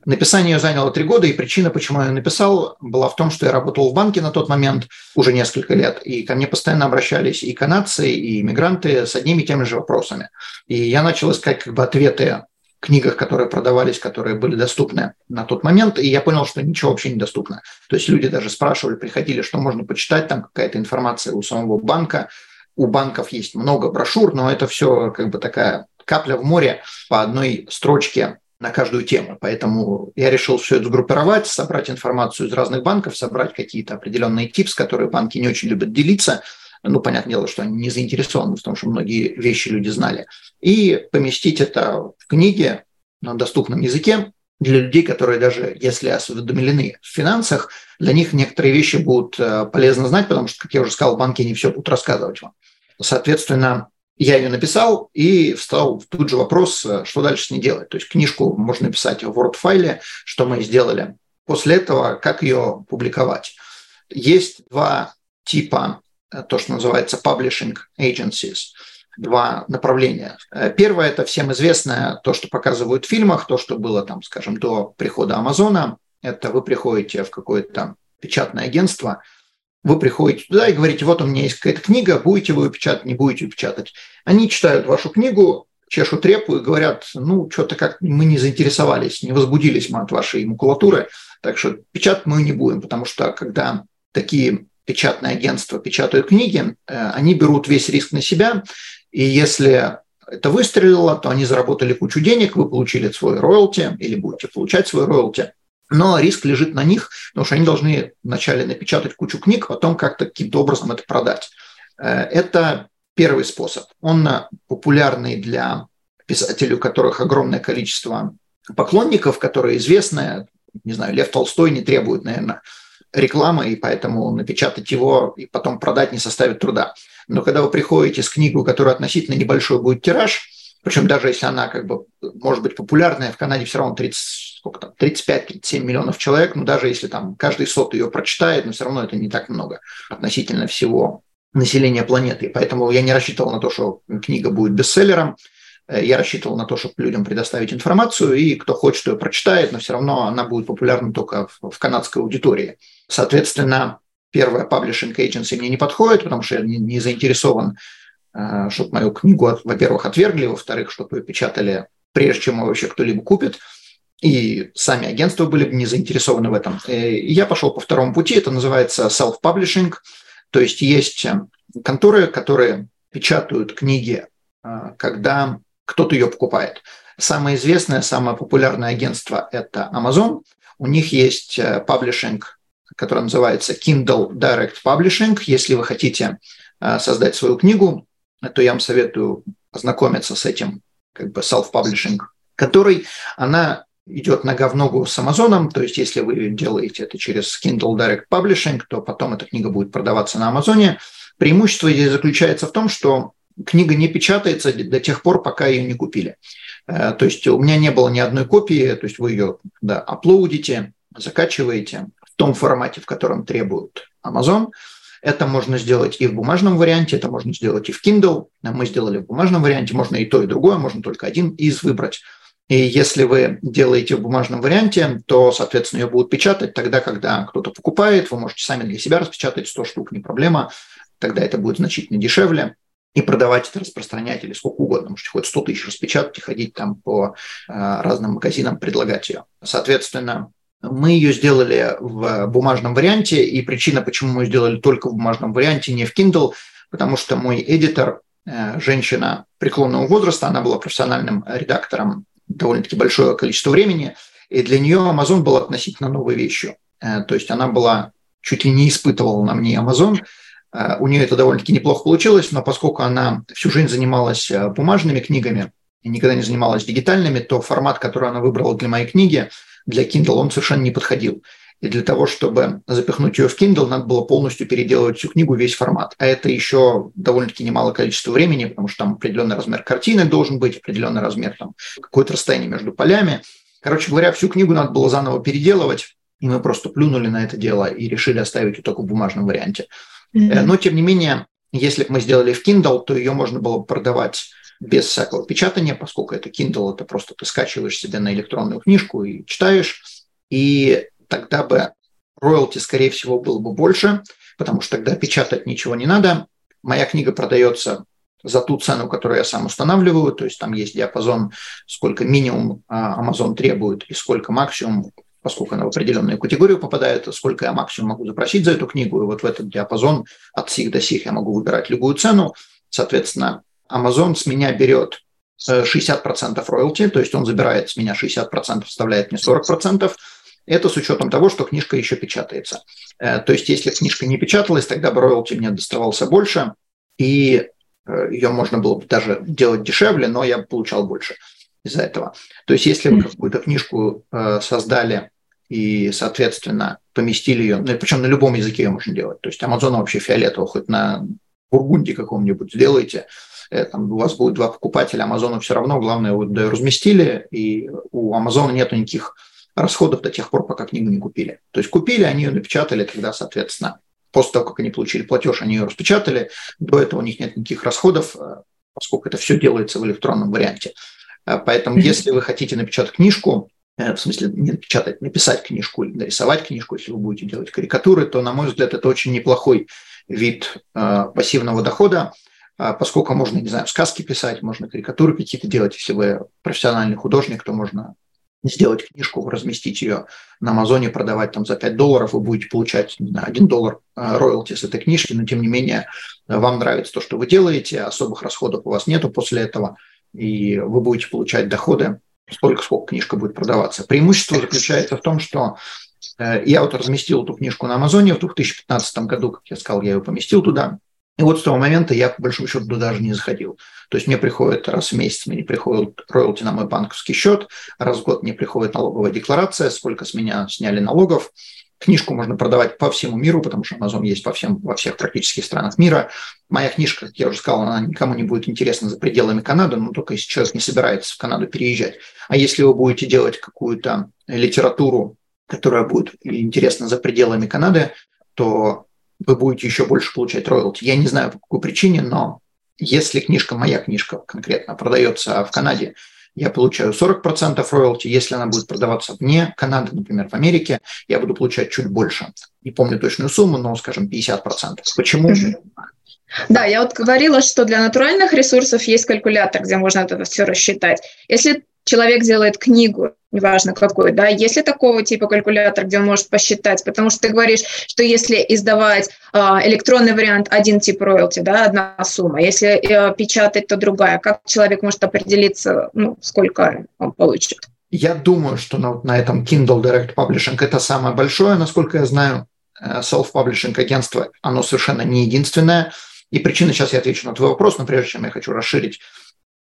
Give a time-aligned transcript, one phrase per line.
[0.05, 3.91] Написание заняло три года, и причина, почему я написал, была в том, что я работал
[3.91, 8.11] в банке на тот момент уже несколько лет, и ко мне постоянно обращались и канадцы,
[8.11, 10.29] и иммигранты с одними и теми же вопросами.
[10.67, 12.45] И я начал искать как бы ответы
[12.81, 16.91] в книгах, которые продавались, которые были доступны на тот момент, и я понял, что ничего
[16.91, 17.63] вообще не доступно.
[17.89, 22.29] То есть люди даже спрашивали, приходили, что можно почитать, там какая-то информация у самого банка,
[22.77, 27.23] у банков есть много брошюр, но это все как бы такая капля в море по
[27.23, 29.37] одной строчке на каждую тему.
[29.41, 34.75] Поэтому я решил все это сгруппировать, собрать информацию из разных банков, собрать какие-то определенные типс,
[34.75, 36.43] которые банки не очень любят делиться.
[36.83, 40.27] Ну, понятное дело, что они не заинтересованы в том, что многие вещи люди знали.
[40.61, 42.85] И поместить это в книге
[43.23, 48.97] на доступном языке для людей, которые даже если осведомлены в финансах, для них некоторые вещи
[48.97, 52.41] будут э, полезно знать, потому что, как я уже сказал, банки не все будут рассказывать
[52.43, 52.53] вам.
[53.01, 57.89] Соответственно, я ее написал и встал тут же вопрос, э, что дальше с ней делать.
[57.89, 61.17] То есть книжку можно написать в Word-файле, что мы сделали.
[61.47, 63.57] После этого, как ее публиковать.
[64.09, 66.01] Есть два типа,
[66.33, 68.73] э, то, что называется publishing agencies,
[69.19, 70.39] два направления.
[70.53, 74.59] Э, первое– это всем известное, то, что показывают в фильмах, то, что было там, скажем,
[74.59, 75.99] до прихода Амазона.
[76.23, 79.23] Это вы приходите в какое-то печатное агентство–
[79.85, 83.05] вы приходите туда и говорите, вот у меня есть какая-то книга, будете вы ее печатать,
[83.05, 83.93] не будете печатать.
[84.25, 89.33] Они читают вашу книгу, чешут репу и говорят, ну, что-то как мы не заинтересовались, не
[89.33, 91.09] возбудились мы от вашей макулатуры,
[91.43, 97.11] так что печатать мы не будем, потому что когда такие печатные агентства печатают книги, э,
[97.11, 98.65] они берут весь риск на себя,
[99.13, 104.49] и если это выстрелило, то они заработали кучу денег, вы получили свой роялти или будете
[104.49, 105.53] получать свой роялти–
[105.95, 110.27] но риск лежит на них, потому что они должны вначале напечатать кучу книг, потом как-то
[110.27, 111.51] каким-то образом это продать.
[111.99, 113.85] Э, это первый способ.
[114.01, 114.29] Он
[114.67, 115.87] популярный для
[116.27, 118.35] писателей, у которых огромное количество
[118.77, 120.49] поклонников, которые известны.
[120.83, 122.63] Не знаю, Лев Толстой не требует, наверное,
[123.13, 126.95] рекламы, и поэтому напечатать его и потом продать не составит труда.
[127.29, 130.51] Но когда вы приходите с книгой, у которой относительно небольшой будет тираж,
[130.83, 134.81] причем даже если она как бы может быть популярная, в Канаде все равно 30, сколько
[134.81, 139.05] там, 35-37 миллионов человек, ну даже если там каждый сот ее прочитает, но все равно
[139.05, 142.51] это не так много относительно всего населения планеты.
[142.53, 145.37] Поэтому я не рассчитывал на то, что книга будет бестселлером.
[145.87, 149.79] Э, я рассчитывал на то, чтобы людям предоставить информацию, и кто хочет, ее прочитает, но
[149.79, 152.79] все равно она будет популярна только в, в канадской аудитории.
[153.07, 153.99] Соответственно,
[154.31, 157.77] первая паблишинг agency мне не подходит, потому что я не, не заинтересован
[158.35, 163.23] Э, чтобы мою книгу, во-первых, отвергли, во-вторых, чтобы ее печатали, прежде чем ее вообще кто-либо
[163.23, 163.59] купит.
[164.25, 166.81] И сами агентства были бы не заинтересованы в этом.
[166.87, 169.93] Э, я пошел по второму пути, это называется self-publishing.
[170.51, 171.43] То есть есть э,
[171.85, 174.27] конторы, которые печатают книги,
[174.97, 176.83] когда кто-то ее покупает.
[177.19, 180.43] Самое известное, самое популярное агентство– это Amazon.
[180.79, 182.59] У них есть паблишинг,
[182.97, 185.39] который называется Kindle Direct Publishing.
[185.47, 186.39] Если вы хотите
[186.81, 188.07] создать свою книгу,
[188.55, 190.81] то я вам советую ознакомиться с этим
[191.13, 192.19] как бы self-publishing,
[192.57, 197.59] который она идет нога в ногу с Амазоном, то есть если вы делаете это через
[197.65, 200.99] Kindle Direct Publishing, то потом эта книга будет продаваться на Амазоне.
[201.39, 203.33] Преимущество здесь заключается в том, что
[203.65, 206.37] книга не печатается до тех пор, пока ее не купили.
[206.87, 210.01] Э, то есть у меня не было ни одной копии, то есть вы ее да,
[210.01, 214.69] аплоудите, закачиваете в том формате, в котором требует Amazon–
[215.25, 218.49] это можно сделать и в бумажном варианте, это можно сделать и в Kindle.
[218.63, 222.21] Мы сделали в бумажном варианте, можно и то, и другое, можно только один из выбрать.
[222.69, 227.71] И если вы делаете в бумажном варианте, то, соответственно, ее будут печатать тогда, когда кто-то
[227.71, 228.31] покупает.
[228.31, 230.71] Вы можете сами для себя распечатать 100 штук, не проблема.
[231.19, 232.77] Тогда это будет значительно дешевле.
[233.15, 235.11] и продавать это, распространять или сколько угодно.
[235.11, 237.37] Можете хоть 100 тысяч распечатать и ходить там по
[237.69, 239.45] разным магазинам, предлагать ее.
[239.63, 240.51] Соответственно,
[240.91, 245.95] мы ее сделали в бумажном варианте, и причина, почему мы сделали только в бумажном варианте,
[245.95, 246.55] не в Kindle,
[246.91, 253.71] потому что мой эдитор, э, женщина преклонного возраста, она была профессиональным редактором довольно-таки большое количество
[253.71, 254.15] времени,
[254.49, 256.77] и для нее Amazon был относительно новой вещью.
[257.01, 260.23] Э, то есть она была чуть ли не испытывала на мне Amazon.
[260.73, 265.73] Э, у нее это довольно-таки неплохо получилось, но поскольку она всю жизнь занималась бумажными книгами
[266.03, 269.49] и никогда не занималась дигитальными, то формат, который она выбрала для моей книги–
[269.87, 271.43] для Kindle он совершенно не подходил.
[271.85, 275.75] И для того, чтобы запихнуть ее в Kindle, надо было полностью переделывать всю книгу, весь
[275.75, 276.15] формат.
[276.17, 280.79] А это еще довольно-таки немало количество времени, потому что там определенный размер картины должен быть,
[280.79, 283.43] определенный размер, там, какое-то расстояние между полями.
[283.83, 287.85] Короче говоря, всю книгу надо было заново переделывать, и мы просто плюнули на это дело
[287.85, 289.89] и решили оставить ее только в бумажном варианте.
[290.35, 290.63] Mm-hmm.
[290.63, 293.85] Но, тем не менее, если бы мы сделали в Kindle, то ее можно было бы
[293.85, 294.47] продавать
[294.81, 299.45] без всякого печатания, поскольку это Kindle, это просто ты скачиваешь себе на электронную книжку и
[299.45, 300.01] читаешь,
[300.49, 301.93] и тогда бы
[302.41, 304.23] роялти, скорее всего, было бы больше,
[304.59, 306.47] потому что тогда печатать ничего не надо.
[306.83, 308.05] Моя книга продается
[308.43, 311.53] за ту цену, которую я сам устанавливаю, то есть там есть диапазон,
[311.87, 317.65] сколько минимум а, Amazon требует и сколько максимум, поскольку она в определенную категорию попадает, сколько
[317.65, 321.01] я максимум могу запросить за эту книгу, и вот в этот диапазон от сих до
[321.01, 322.55] сих я могу выбирать любую цену.
[322.91, 325.21] Соответственно, Amazon с меня берет
[325.59, 330.13] 60% э, роялти, то есть он забирает с меня 60%, вставляет мне 40%.
[330.67, 332.83] Это с учетом того, что книжка еще печатается.
[333.19, 336.75] Э, то есть если книжка не печаталась, тогда бы роялти мне доставался больше,
[337.19, 337.69] и
[338.07, 341.37] э, ее можно было бы даже делать дешевле, но я получал больше
[341.85, 342.35] из-за этого.
[342.67, 344.25] То есть если вы какую-то книжку
[344.63, 345.31] создали
[345.69, 349.41] и, соответственно, поместили ее, ну, причем на любом языке ее можно делать.
[349.43, 351.27] То есть Amazon вообще фиолетово, хоть на
[351.71, 353.27] Бургунде каком-нибудь сделайте,
[353.71, 358.35] Э, там, у вас будет два покупателя, Амазону все равно, главное, да, разместили, и у
[358.35, 359.35] Амазона нет никаких
[359.75, 361.61] расходов до тех пор, пока книгу не купили.
[361.71, 364.01] То есть купили, они ее напечатали, тогда, соответственно,
[364.31, 367.85] после того, как они получили платеж, они ее распечатали, до этого у них нет никаких
[367.85, 368.63] расходов, э,
[368.93, 370.93] поскольку это все делается в электронном варианте.
[371.47, 376.67] Э, поэтому, если вы хотите напечатать книжку, в смысле не напечатать, написать книжку или нарисовать
[376.67, 379.87] книжку, если вы будете делать карикатуры, то, на мой взгляд, это очень неплохой
[380.27, 382.33] вид пассивного дохода,
[382.77, 387.63] а поскольку можно, не знаю, сказки писать, можно карикатуры какие-то делать, если вы профессиональный художник,
[387.63, 388.17] то можно
[388.65, 390.27] сделать книжку, разместить ее
[390.61, 394.39] на Амазоне, продавать там за 5 долларов, вы будете получать, не знаю, 1 доллар а,
[394.39, 396.07] роялти с этой книжки, но тем не менее
[396.49, 399.97] вам нравится то, что вы делаете, особых расходов у вас нету после этого,
[400.33, 404.05] и вы будете получать доходы столько, сколько книжка будет продаваться.
[404.05, 405.77] Преимущество заключается в том, что
[406.39, 410.15] э, я вот разместил эту книжку на Амазоне в 2015 году, как я сказал, я
[410.15, 410.99] ее поместил туда,
[411.37, 413.79] и вот с того момента я, по большому счету, туда даже не заходил.
[414.09, 417.69] То есть мне приходит раз в месяц, мне приходит роялти на мой банковский счет,
[417.99, 421.51] раз в год мне приходит налоговая декларация, сколько с меня сняли налогов.
[421.99, 425.61] Книжку можно продавать по всему миру, потому что Amazon есть по всем, во всех практически
[425.61, 426.31] странах мира.
[426.69, 430.13] Моя книжка, как я уже сказал, она никому не будет интересна за пределами Канады, но
[430.13, 432.17] только если человек не собирается в Канаду переезжать.
[432.49, 438.13] А если вы будете делать какую-то литературу, которая будет интересна за пределами Канады,
[438.55, 439.07] то
[439.45, 441.05] вы будете еще больше получать роялти.
[441.05, 442.61] Я не знаю, по какой причине, но
[442.99, 446.15] если книжка, моя книжка конкретно, продается в Канаде,
[446.55, 448.29] я получаю 40% роялти.
[448.29, 452.53] Если она будет продаваться вне Канады, например, в Америке, я буду получать чуть больше.
[452.83, 455.01] Не помню точную сумму, но, скажем, 50%.
[455.17, 455.53] Почему?
[456.69, 461.21] Да, я вот говорила, что для натуральных ресурсов есть калькулятор, где можно это все рассчитать.
[461.49, 466.49] Если человек делает книгу, неважно какой, да, есть ли такого типа калькулятор, где он может
[466.49, 471.87] посчитать, потому что ты говоришь, что если издавать э, электронный вариант, один тип роялти, да,
[471.87, 477.79] одна сумма, если э, печатать, то другая, как человек может определиться, ну, сколько он получит?
[478.11, 482.67] Я думаю, что на, на этом Kindle Direct Publishing это самое большое, насколько я знаю,
[483.01, 486.13] э, self-publishing агентство, оно совершенно не единственное.
[486.51, 489.21] И причина, сейчас я отвечу на твой вопрос, но прежде чем я хочу расширить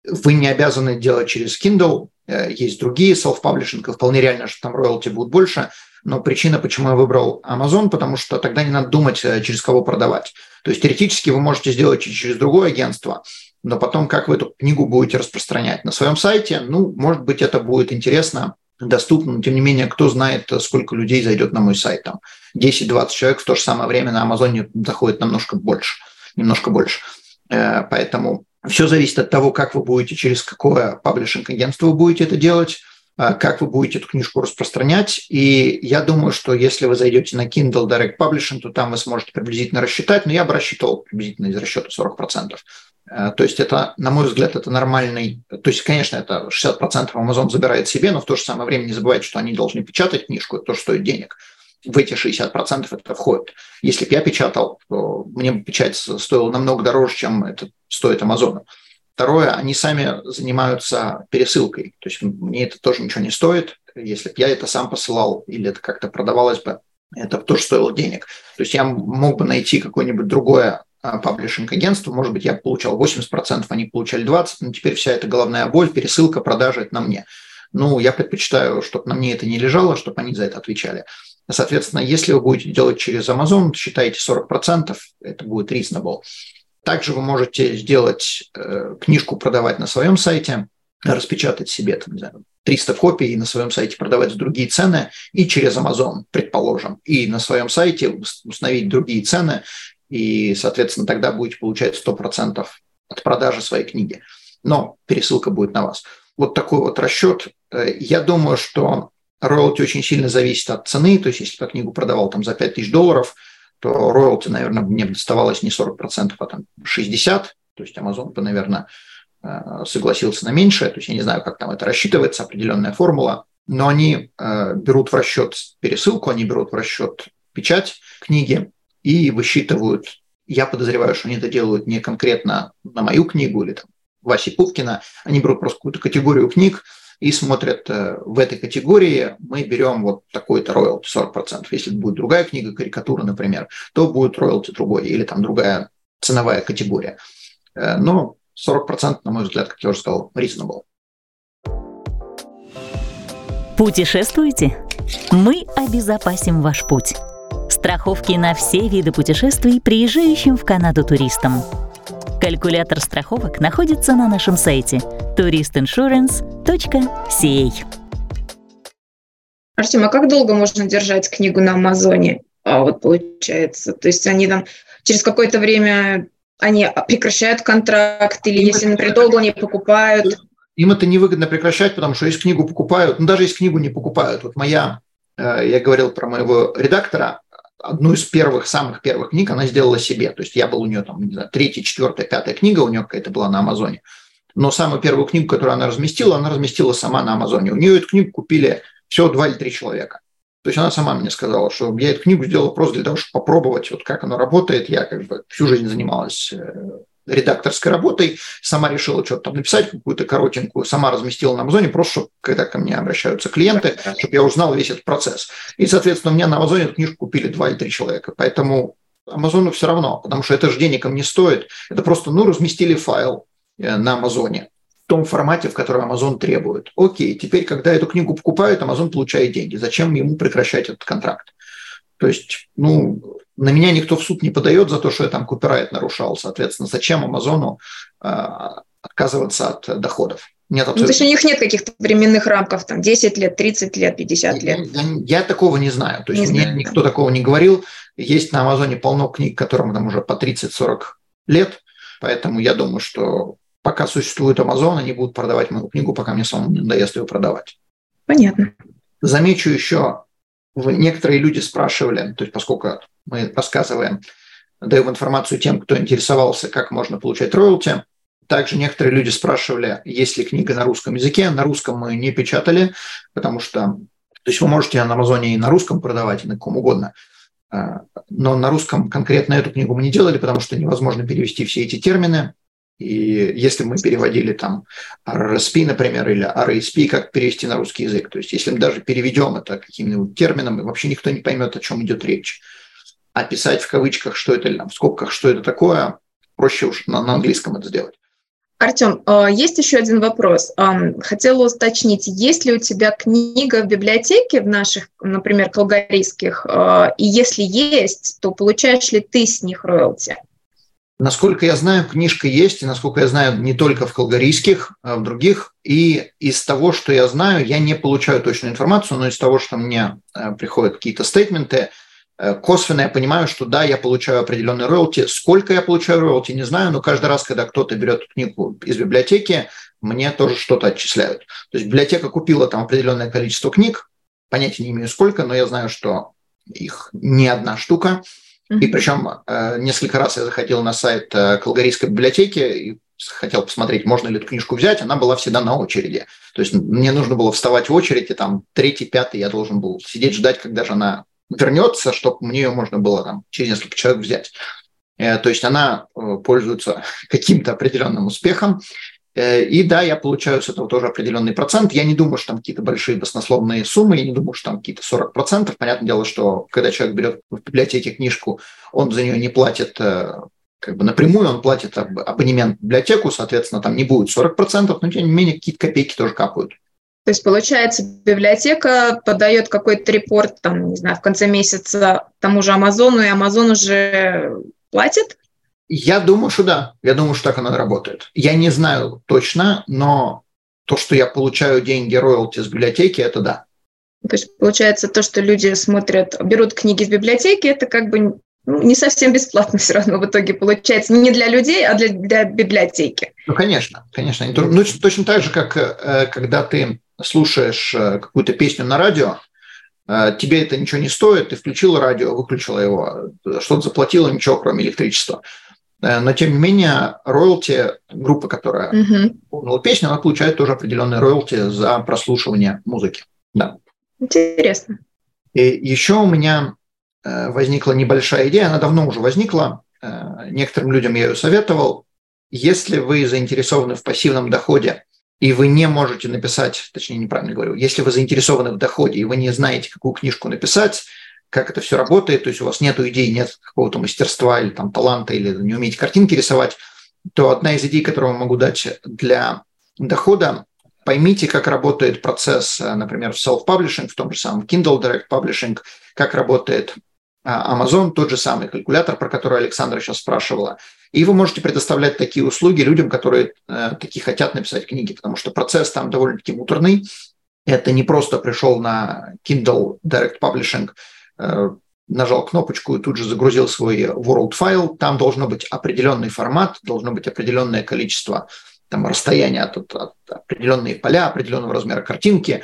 [0.05, 5.09] вы не обязаны делать через Kindle, э, есть другие self-publishing, вполне реально, что там роялти
[5.09, 5.69] будут больше,
[6.03, 9.81] но причина, почему я выбрал Amazon, потому что тогда не надо думать, э, через кого
[9.81, 10.33] продавать.
[10.63, 13.23] То есть теоретически вы можете сделать через другое агентство,
[13.63, 17.59] но потом как вы эту книгу будете распространять на своем сайте, ну, может быть, это
[17.59, 22.03] будет интересно, доступно, но тем не менее, кто знает, сколько людей зайдет на мой сайт.
[22.03, 22.19] Там
[22.57, 25.97] 10-20 человек в то же самое время на Амазоне заходит намножко больше,
[26.35, 27.01] немножко больше.
[27.49, 32.35] Э, поэтому все зависит от того, как вы будете, через какое паблишинг-агентство вы будете это
[32.35, 32.79] делать,
[33.15, 35.25] а, как вы будете эту книжку распространять.
[35.29, 39.31] И я думаю, что если вы зайдете на Kindle Direct Publishing, то там вы сможете
[39.31, 42.57] приблизительно рассчитать, но я бы рассчитывал приблизительно из расчета 40%.
[43.11, 45.41] Э, то есть это, на мой взгляд, это нормальный...
[45.49, 48.93] То есть, конечно, это 60% Amazon забирает себе, но в то же самое время не
[48.93, 51.37] забывайте, что они должны печатать книжку, это тоже стоит денег.
[51.85, 53.53] В эти 60% это входит.
[53.81, 58.65] Если бы я печатал, то мне бы печать стоила намного дороже, чем это стоит Амазону.
[59.15, 61.95] Второе, они сами занимаются пересылкой.
[61.99, 63.77] То есть мне это тоже ничего не стоит.
[63.95, 66.79] Если бы я это сам посылал или это как-то продавалось бы,
[67.15, 68.27] это тоже стоило денег.
[68.55, 73.65] То есть я мог бы найти какое-нибудь другое а, паблишинг-агентство, может быть, я получал 80%,
[73.69, 77.25] они получали 20%, но теперь вся эта головная боль, пересылка, продажа– это на мне.
[77.71, 81.05] Ну, я предпочитаю, чтобы на мне это не лежало, чтобы они за это отвечали.
[81.49, 86.21] Соответственно, если вы будете делать через Amazon, считайте 40%, это будет reasonable.
[86.83, 90.67] Также вы можете сделать э, книжку продавать на своем сайте,
[91.03, 95.47] распечатать себе там, не знаю, 300 копий и на своем сайте продавать другие цены и
[95.47, 98.09] через Amazon, предположим, и на своем сайте
[98.43, 99.63] установить другие цены
[100.09, 102.65] и, соответственно, тогда будете получать 100%
[103.07, 104.21] от продажи своей книги.
[104.63, 106.03] Но пересылка будет на вас.
[106.37, 107.47] Вот такой вот расчет.
[107.71, 111.17] Э, я думаю, что роялти очень сильно зависит от цены.
[111.19, 113.35] То есть, если я книгу продавал там за 5000 долларов,
[113.79, 117.45] то роялти, наверное, мне доставалось не 40%, а там 60%.
[117.75, 118.87] То есть Amazon бы, наверное,
[119.41, 120.89] э, согласился на меньшее.
[120.89, 123.45] То есть я не знаю, как там это рассчитывается, определенная формула.
[123.67, 128.71] Но они э, берут в расчет пересылку, они берут в расчет печать книги,
[129.03, 133.85] и высчитывают, я подозреваю, что они это делают не конкретно на мою книгу или там
[134.21, 136.83] Васи Пупкина, они берут просто какую-то категорию книг
[137.19, 141.67] и смотрят э, в этой категории, мы берем вот такой-то роялти 40%.
[141.71, 145.89] Если будет другая книга, карикатура, например, то будет роялти другой или там другая
[146.21, 147.17] ценовая категория.
[147.75, 150.83] Э, но 40%, на мой взгляд, как я уже сказал, reasonable.
[153.77, 154.77] Путешествуете?
[155.31, 157.15] Мы обезопасим ваш путь.
[157.69, 161.61] Страховки на все виды путешествий приезжающим в Канаду туристам.
[162.41, 165.01] Калькулятор страховок находится на нашем сайте
[165.37, 167.71] touristinsurance.ca.
[169.75, 172.43] Артем, а как долго можно держать книгу на Амазоне?
[172.63, 174.63] А вот получается, то есть они там
[175.03, 180.39] через какое-то время они прекращают контракт или если, например, долго они покупают?
[180.77, 184.43] Им это невыгодно прекращать, потому что если книгу покупают, ну даже если книгу не покупают,
[184.43, 185.01] вот моя,
[185.37, 187.41] э, я говорил про моего редактора,
[187.79, 190.31] одну из первых, самых первых книг она сделала себе.
[190.31, 193.01] То есть я был у нее там, не знаю, третья, четвертая, пятая книга у нее
[193.01, 194.01] какая-то была на Амазоне.
[194.55, 197.71] Но самую первую книгу, которую она разместила, она разместила сама на Амазоне.
[197.71, 200.19] У нее эту книгу купили всего два или три человека.
[200.61, 203.39] То есть она сама мне сказала, что я эту книгу сделала просто для того, чтобы
[203.39, 204.89] попробовать, вот как оно работает.
[204.89, 210.25] Я как бы всю жизнь занималась э, редакторской работой, сама решила что-то там написать, какую-то
[210.25, 214.73] коротенькую, сама разместила на Амазоне, просто чтобы, когда ко мне обращаются клиенты, чтобы я узнал
[214.73, 215.49] весь этот процесс.
[215.77, 218.33] И, соответственно, у меня на Амазоне эту книжку купили два или три человека.
[218.35, 218.95] Поэтому
[219.27, 221.67] Амазону все равно, потому что это же денег им не стоит.
[221.89, 223.45] Это просто, ну, разместили файл
[223.77, 224.69] э, на Амазоне
[225.05, 226.91] в том формате, в котором Amazon требует.
[226.95, 229.75] Окей, теперь, когда эту книгу покупают, Amazon получает деньги.
[229.75, 231.53] Зачем ему прекращать этот контракт?
[232.19, 233.21] То есть, ну,
[233.57, 236.35] на меня никто в суд не подает за то, что я там копирайт нарушал.
[236.37, 237.79] Соответственно, зачем Амазону
[238.23, 238.27] э,
[239.01, 240.41] отказываться от доходов?
[240.69, 241.01] Нет, абсолютно.
[241.01, 244.63] Ну, то есть у них нет каких-то временных рамков, там, 10 лет, 30 лет, 50
[244.63, 244.87] лет?
[244.93, 246.23] Я, я, такого не знаю.
[246.25, 247.09] То есть не мне знаю, никто да.
[247.09, 247.83] такого не говорил.
[248.17, 250.99] Есть на Амазоне полно книг, которым там уже по 30-40
[251.47, 251.81] лет.
[252.21, 256.69] Поэтому я думаю, что пока существует Амазон, они будут продавать мою книгу, пока мне самому
[256.69, 257.79] не надоест ее продавать.
[258.25, 258.73] Понятно.
[259.21, 260.23] Замечу еще,
[260.75, 264.21] некоторые люди спрашивали, то есть поскольку мы рассказываем,
[264.81, 268.03] даем информацию тем, кто интересовался, как можно получать роялти.
[268.47, 271.51] Также некоторые люди спрашивали, есть ли книга на русском языке.
[271.51, 272.93] На русском мы не печатали,
[273.33, 273.99] потому что
[274.43, 277.13] то есть вы можете на Амазоне и на русском продавать, и на каком угодно.
[277.69, 281.83] А, но на русском конкретно эту книгу мы не делали, потому что невозможно перевести все
[281.83, 282.53] эти термины.
[282.99, 284.83] И если мы переводили там
[285.25, 288.29] RSP, например, или RSP, как перевести на русский язык?
[288.29, 292.03] То есть если мы даже переведем это каким-нибудь термином, вообще никто не поймет, о чем
[292.03, 292.61] идет речь.
[293.33, 296.19] А писать в кавычках, что это, или в скобках, что это такое,
[296.57, 298.15] проще уж на, на английском это сделать.
[298.79, 300.73] Артем, а, есть еще один вопрос.
[301.21, 306.65] Хотела уточнить, есть ли у тебя книга в библиотеке в наших, например, калгарийских?
[306.65, 310.37] А, и если есть, то получаешь ли ты с них роялти?
[311.21, 315.23] Насколько я знаю, книжка есть, и насколько я знаю, не только в колгорийских, а в
[315.23, 315.75] других.
[315.83, 319.75] И из того, что я знаю, я не получаю точную информацию, но из того, что
[319.75, 321.89] мне э, приходят какие-то стейтменты,
[322.37, 325.25] э, косвенно я понимаю, что да, я получаю определенные роялти.
[325.27, 329.67] Сколько я получаю роялти, не знаю, но каждый раз, когда кто-то берет книгу из библиотеки,
[329.99, 331.39] мне тоже что-то отчисляют.
[331.69, 334.09] То есть библиотека купила там определенное количество книг,
[334.49, 336.31] понятия не имею сколько, но я знаю, что
[336.65, 338.21] их не одна штука–
[338.69, 344.05] И причем э, несколько раз я заходил на сайт э, Калгарийской библиотеки и хотел посмотреть,
[344.05, 346.25] можно ли эту книжку взять, она была всегда на очереди.
[346.53, 349.99] То есть мне нужно было вставать в очередь, и там третий, пятый я должен был
[349.99, 354.21] сидеть, ждать, когда же она вернется, чтобы мне ее можно было там через несколько человек
[354.21, 354.53] взять.
[355.17, 356.05] Э, то есть она
[356.43, 358.81] пользуется каким-то определенным успехом.
[359.39, 361.93] Э, и да, я получаю с этого тоже определенный процент.
[361.93, 365.01] Я не думаю, что там какие-то большие баснословные суммы, я не думаю, что там какие-то
[365.01, 365.77] 40%.
[365.77, 368.59] Понятное дело, что когда человек берет в библиотеке книжку,
[368.91, 373.95] он за нее не платит как бы напрямую, он платит абонемент в библиотеку, соответственно, там
[373.95, 376.73] не будет 40%, но тем не менее какие-то копейки тоже капают.
[377.25, 382.71] То есть, получается, библиотека подает какой-то репорт, там, не знаю, в конце месяца тому же
[382.71, 384.57] Амазону, и Амазон уже
[384.89, 385.37] платит?
[385.89, 386.93] Я думаю, что да.
[387.01, 388.29] Я думаю, что так оно работает.
[388.35, 390.43] Я не знаю точно, но
[390.85, 393.65] то, что я получаю деньги роялти с библиотеки, это да.
[394.27, 398.83] То есть, получается, то, что люди смотрят, берут книги из библиотеки, это как бы ну,
[398.83, 401.13] не совсем бесплатно все равно в итоге получается.
[401.13, 403.33] Не для людей, а для, для библиотеки.
[403.47, 404.45] Ну, конечно, конечно.
[404.45, 409.39] Ну, точно так же, как э, когда ты слушаешь э, какую-то песню на радио,
[410.07, 414.83] э, тебе это ничего не стоит, ты включил радио, выключила его, что-то заплатила, ничего, кроме
[414.83, 415.41] электричества.
[416.01, 421.69] Э, но, тем не менее, роялти, группа, которая исполнила песню, она получает тоже определенные роялти
[421.69, 423.23] за прослушивание музыки.
[423.53, 423.77] Да.
[424.19, 424.99] Интересно.
[425.53, 426.75] И еще у меня
[427.23, 429.83] возникла небольшая идея, она давно уже возникла,
[430.49, 432.05] некоторым людям я ее советовал.
[432.51, 435.03] Если вы заинтересованы в пассивном доходе
[435.39, 439.37] и вы не можете написать, точнее, неправильно говорю, если вы заинтересованы в доходе, и вы
[439.37, 441.03] не знаете, какую книжку написать,
[441.49, 444.91] как это все работает, то есть у вас нет идей, нет какого-то мастерства или там
[444.91, 446.77] таланта, или не умеете картинки рисовать,
[447.33, 449.63] то одна из идей, которую я могу дать для
[449.97, 450.65] дохода,
[451.05, 455.79] поймите, как работает процесс, например, в self-publishing, в том же самом Kindle Direct Publishing,
[456.13, 456.95] как работает
[457.43, 460.77] а, Amazon, тот же самый калькулятор, про который Александра сейчас спрашивала.
[461.11, 465.49] И вы можете предоставлять такие услуги людям, которые э, такие хотят написать книги, потому что
[465.49, 467.03] процесс там довольно-таки муторный.
[467.65, 470.93] Это не просто пришел на Kindle Direct Publishing, э,
[472.07, 474.89] нажал кнопочку и тут же загрузил свой World файл.
[474.97, 478.47] Там должно быть определенный формат, должно быть определенное количество
[478.89, 482.63] там, расстояния от, от определенные поля, определенного размера картинки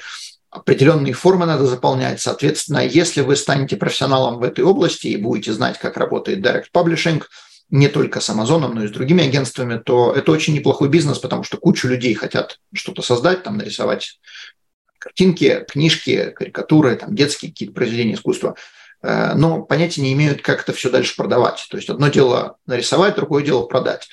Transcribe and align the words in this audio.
определенные 0.56 1.14
формы 1.14 1.46
надо 1.46 1.66
заполнять. 1.66 2.22
Соответственно, 2.22 2.86
если 2.86 3.22
вы 3.22 3.36
станете 3.36 3.76
профессионалом 3.76 4.38
в 4.38 4.44
этой 4.44 4.64
области 4.64 5.08
и 5.08 5.18
будете 5.18 5.52
знать, 5.54 5.78
как 5.78 5.98
работает 5.98 6.40
Direct 6.40 6.68
Publishing, 6.74 7.22
не 7.70 7.88
только 7.88 8.22
с 8.22 8.30
Amazon, 8.30 8.68
но 8.74 8.84
и 8.84 8.88
с 8.88 8.92
другими 8.92 9.26
агентствами, 9.26 9.78
то 9.78 10.14
это 10.14 10.32
очень 10.32 10.54
неплохой 10.54 10.88
бизнес, 10.88 11.18
потому 11.20 11.44
что 11.44 11.58
куча 11.58 11.88
людей 11.88 12.14
хотят 12.14 12.60
что-то 12.74 13.02
создать, 13.02 13.44
там 13.44 13.58
нарисовать 13.58 14.20
картинки, 15.06 15.64
книжки, 15.70 16.32
карикатуры, 16.32 16.96
там 16.96 17.16
детские 17.16 17.52
какие-то 17.52 17.76
произведения 17.76 18.16
искусства, 18.16 18.56
э, 19.04 19.36
но 19.36 19.62
понятия 19.62 20.02
не 20.02 20.14
имеют, 20.14 20.42
как 20.42 20.64
это 20.64 20.74
все 20.74 20.90
дальше 20.90 21.16
продавать. 21.16 21.68
То 21.70 21.78
есть 21.78 21.90
одно 21.92 22.08
дело 22.08 22.58
нарисовать, 22.66 23.16
другое 23.16 23.44
дело 23.44 23.68
продать. 23.68 24.10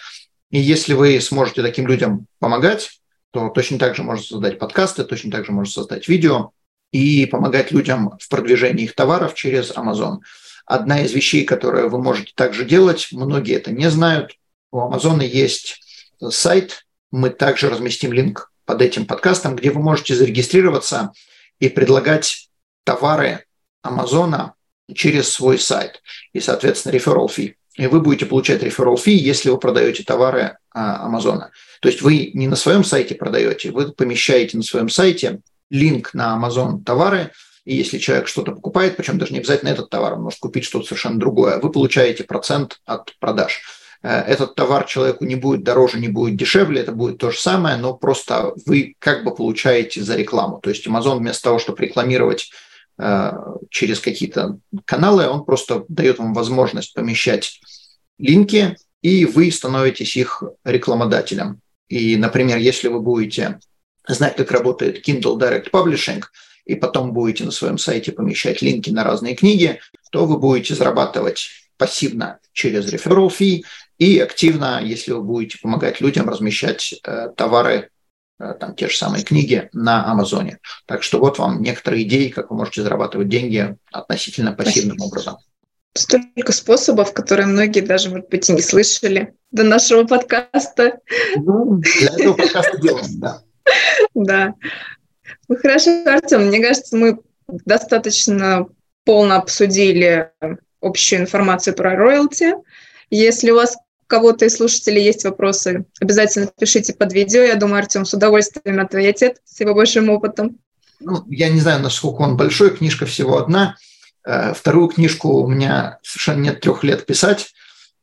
И 0.51 0.61
если 0.61 0.93
вы 0.93 1.19
сможете 1.23 1.63
таким 1.63 1.87
людям 1.87 2.27
помогать, 2.39 3.01
то 3.31 3.49
точно 3.49 3.79
так 3.79 3.97
же 3.97 4.03
можно 4.03 4.23
создать 4.23 4.59
подкасты, 4.59 5.05
точно 5.05 5.31
так 5.31 5.47
же 5.47 5.53
можно 5.53 5.73
создать 5.73 6.09
видео 6.09 6.51
и 6.91 7.25
помогать 7.25 7.73
людям 7.73 8.19
в 8.21 8.29
продвижении 8.29 8.85
их 8.85 8.95
товаров 8.95 9.33
через 9.33 9.71
Amazon. 9.71 10.19
Одна 10.67 11.01
из 11.01 11.13
вещей, 11.13 11.47
которые 11.47 11.89
вы 11.89 12.03
можете 12.03 12.33
также 12.35 12.67
делать, 12.67 13.09
многие 13.13 13.57
это 13.57 13.73
не 13.73 13.89
знают, 13.89 14.33
у 14.71 14.79
Amazon 14.79 15.25
есть 15.25 15.81
сайт, 16.21 16.85
мы 17.11 17.31
также 17.31 17.71
разместим 17.71 18.13
линк 18.13 18.52
под 18.65 18.83
этим 18.83 19.07
подкастом, 19.07 19.57
где 19.57 19.71
вы 19.71 19.81
можете 19.81 20.15
зарегистрироваться 20.15 21.13
и 21.59 21.69
предлагать 21.69 22.49
товары 22.85 23.45
Амазона 23.83 24.55
через 24.95 25.29
свой 25.29 25.59
сайт 25.59 26.03
и, 26.33 26.41
соответственно, 26.41 26.95
referral 26.95 27.29
fee. 27.29 27.55
И 27.77 27.87
вы 27.87 28.01
будете 28.01 28.27
получать 28.27 28.63
referral 28.63 28.97
fee, 28.97 29.13
если 29.13 29.49
вы 29.51 29.59
продаете 29.59 30.03
товары 30.03 30.59
Амазона. 30.73 31.51
То 31.81 31.89
есть 31.89 32.03
вы 32.03 32.31
не 32.35 32.47
на 32.47 32.57
своем 32.57 32.85
сайте 32.85 33.15
продаете, 33.15 33.71
вы 33.71 33.93
помещаете 33.93 34.57
на 34.57 34.63
своем 34.63 34.89
сайте 34.89 35.41
линк 35.71 36.13
на 36.13 36.39
Amazon 36.39 36.83
товары, 36.85 37.33
и 37.65 37.75
если 37.75 37.99
человек 37.99 38.29
что-то 38.29 38.53
покупает, 38.53 38.97
причем 38.97 39.19
даже 39.19 39.33
не 39.33 39.39
обязательно 39.39 39.71
этот 39.71 39.89
товар, 39.89 40.15
он 40.15 40.23
может 40.23 40.39
купить 40.41 40.65
что-то 40.65 40.87
совершенно 40.87 41.19
другое, 41.19 41.59
вы 41.59 41.71
получаете 41.71 42.25
процент 42.25 42.81
от 42.85 43.17
продаж. 43.19 43.63
Э, 44.03 44.21
этот 44.21 44.55
товар 44.55 44.85
человеку 44.85 45.25
не 45.25 45.37
будет 45.37 45.63
дороже, 45.63 45.99
не 45.99 46.09
будет 46.09 46.37
дешевле, 46.37 46.81
это 46.81 46.93
будет 46.93 47.19
то 47.19 47.31
же 47.31 47.39
самое, 47.39 47.77
но 47.77 47.95
просто 47.95 48.53
вы 48.67 48.95
как 48.99 49.25
бы 49.25 49.35
получаете 49.35 50.03
за 50.03 50.17
рекламу. 50.17 50.59
То 50.61 50.71
есть 50.71 50.87
Amazon 50.87 51.19
вместо 51.19 51.45
того, 51.45 51.59
чтобы 51.59 51.83
рекламировать 51.83 52.51
э, 52.99 53.33
через 53.71 54.01
какие-то 54.01 54.59
каналы, 54.85 55.29
он 55.29 55.45
просто 55.45 55.85
дает 55.89 56.19
вам 56.19 56.35
возможность 56.35 56.95
помещать 56.95 57.61
линки, 58.19 58.77
и 59.03 59.25
вы 59.25 59.51
становитесь 59.51 60.17
их 60.17 60.43
рекламодателем. 60.65 61.61
И, 61.89 62.17
например, 62.17 62.59
если 62.59 62.89
вы 62.89 63.01
будете 63.01 63.59
знать, 64.07 64.37
как 64.37 64.51
работает 64.51 65.07
Kindle 65.07 65.39
Direct 65.39 65.71
Publishing, 65.71 66.23
и 66.65 66.77
потом 66.77 67.13
будете 67.13 67.45
на 67.45 67.51
своем 67.51 67.77
сайте 67.77 68.13
помещать 68.13 68.63
линки 68.63 68.91
на 68.91 69.03
разные 69.03 69.35
книги, 69.35 69.81
то 70.13 70.27
вы 70.27 70.39
будете 70.39 70.77
зарабатывать 70.77 71.51
пассивно 71.77 72.39
через 72.53 72.93
referral 72.93 73.29
fee 73.29 73.63
и 74.03 74.19
активно, 74.19 74.81
если 74.83 75.13
вы 75.13 75.23
будете 75.23 75.59
помогать 75.63 76.01
людям 76.01 76.29
размещать 76.29 76.93
э, 77.05 77.29
товары, 77.37 77.91
э, 78.41 78.55
там 78.59 78.75
те 78.75 78.89
же 78.89 78.97
самые 78.97 79.23
книги 79.23 79.69
на 79.73 80.11
Амазоне. 80.11 80.59
Так 80.87 81.05
что 81.05 81.21
вот 81.21 81.39
вам 81.39 81.63
некоторые 81.63 82.03
идеи, 82.03 82.29
как 82.29 82.51
вы 82.51 82.57
можете 82.57 82.83
зарабатывать 82.83 83.29
деньги 83.29 83.77
относительно 83.93 84.55
пассивным 84.55 84.99
Спасибо. 84.99 85.09
образом. 85.09 85.37
Столько 85.95 86.51
способов, 86.51 87.13
которые 87.13 87.47
многие 87.47 87.81
даже, 87.81 88.11
может 88.11 88.29
быть, 88.29 88.51
и 88.51 88.53
не 88.53 88.63
слышали 88.63 89.35
до 89.53 89.63
нашего 89.63 90.03
подкаста. 90.05 90.99
Ну, 91.37 91.77
для 91.77 92.09
этого 92.09 92.33
подкаста 92.33 92.79
делаем, 92.79 93.21
да. 93.21 93.43
Да. 94.15 94.55
Ну, 95.47 95.57
хорошо, 95.57 96.03
Артем, 96.07 96.47
мне 96.47 96.61
кажется, 96.61 96.97
мы 96.97 97.21
достаточно 97.47 98.67
полно 99.05 99.37
обсудили 99.37 100.33
общую 100.81 101.21
информацию 101.21 101.77
про 101.77 101.95
роялти. 101.95 102.55
Если 103.11 103.51
у 103.51 103.57
вас 103.57 103.77
кого-то 104.13 104.45
из 104.45 104.57
слушателей 104.57 105.03
есть 105.03 105.25
вопросы, 105.25 105.85
обязательно 106.01 106.51
пишите 106.59 106.93
под 106.93 107.13
видео. 107.13 107.43
Я 107.43 107.57
думаю, 107.57 107.79
Артем 107.79 108.05
с 108.05 108.15
удовольствием 108.15 108.81
ответит 108.81 109.39
с 109.45 109.61
его 109.61 109.75
большим 109.75 110.11
опытом. 110.11 110.59
Ну, 111.01 111.25
я 111.29 111.49
не 111.49 111.61
знаю, 111.61 111.83
насколько 111.83 112.23
он 112.23 112.37
большой, 112.37 112.77
книжка 112.77 113.07
всего 113.07 113.39
одна– 113.39 113.77
Э, 114.25 114.53
вторую 114.55 114.89
книжку 114.89 115.29
у 115.43 115.49
меня 115.49 115.99
совершенно 116.03 116.43
нет 116.43 116.61
трех 116.61 116.85
лет 116.85 117.07
писать. 117.07 117.53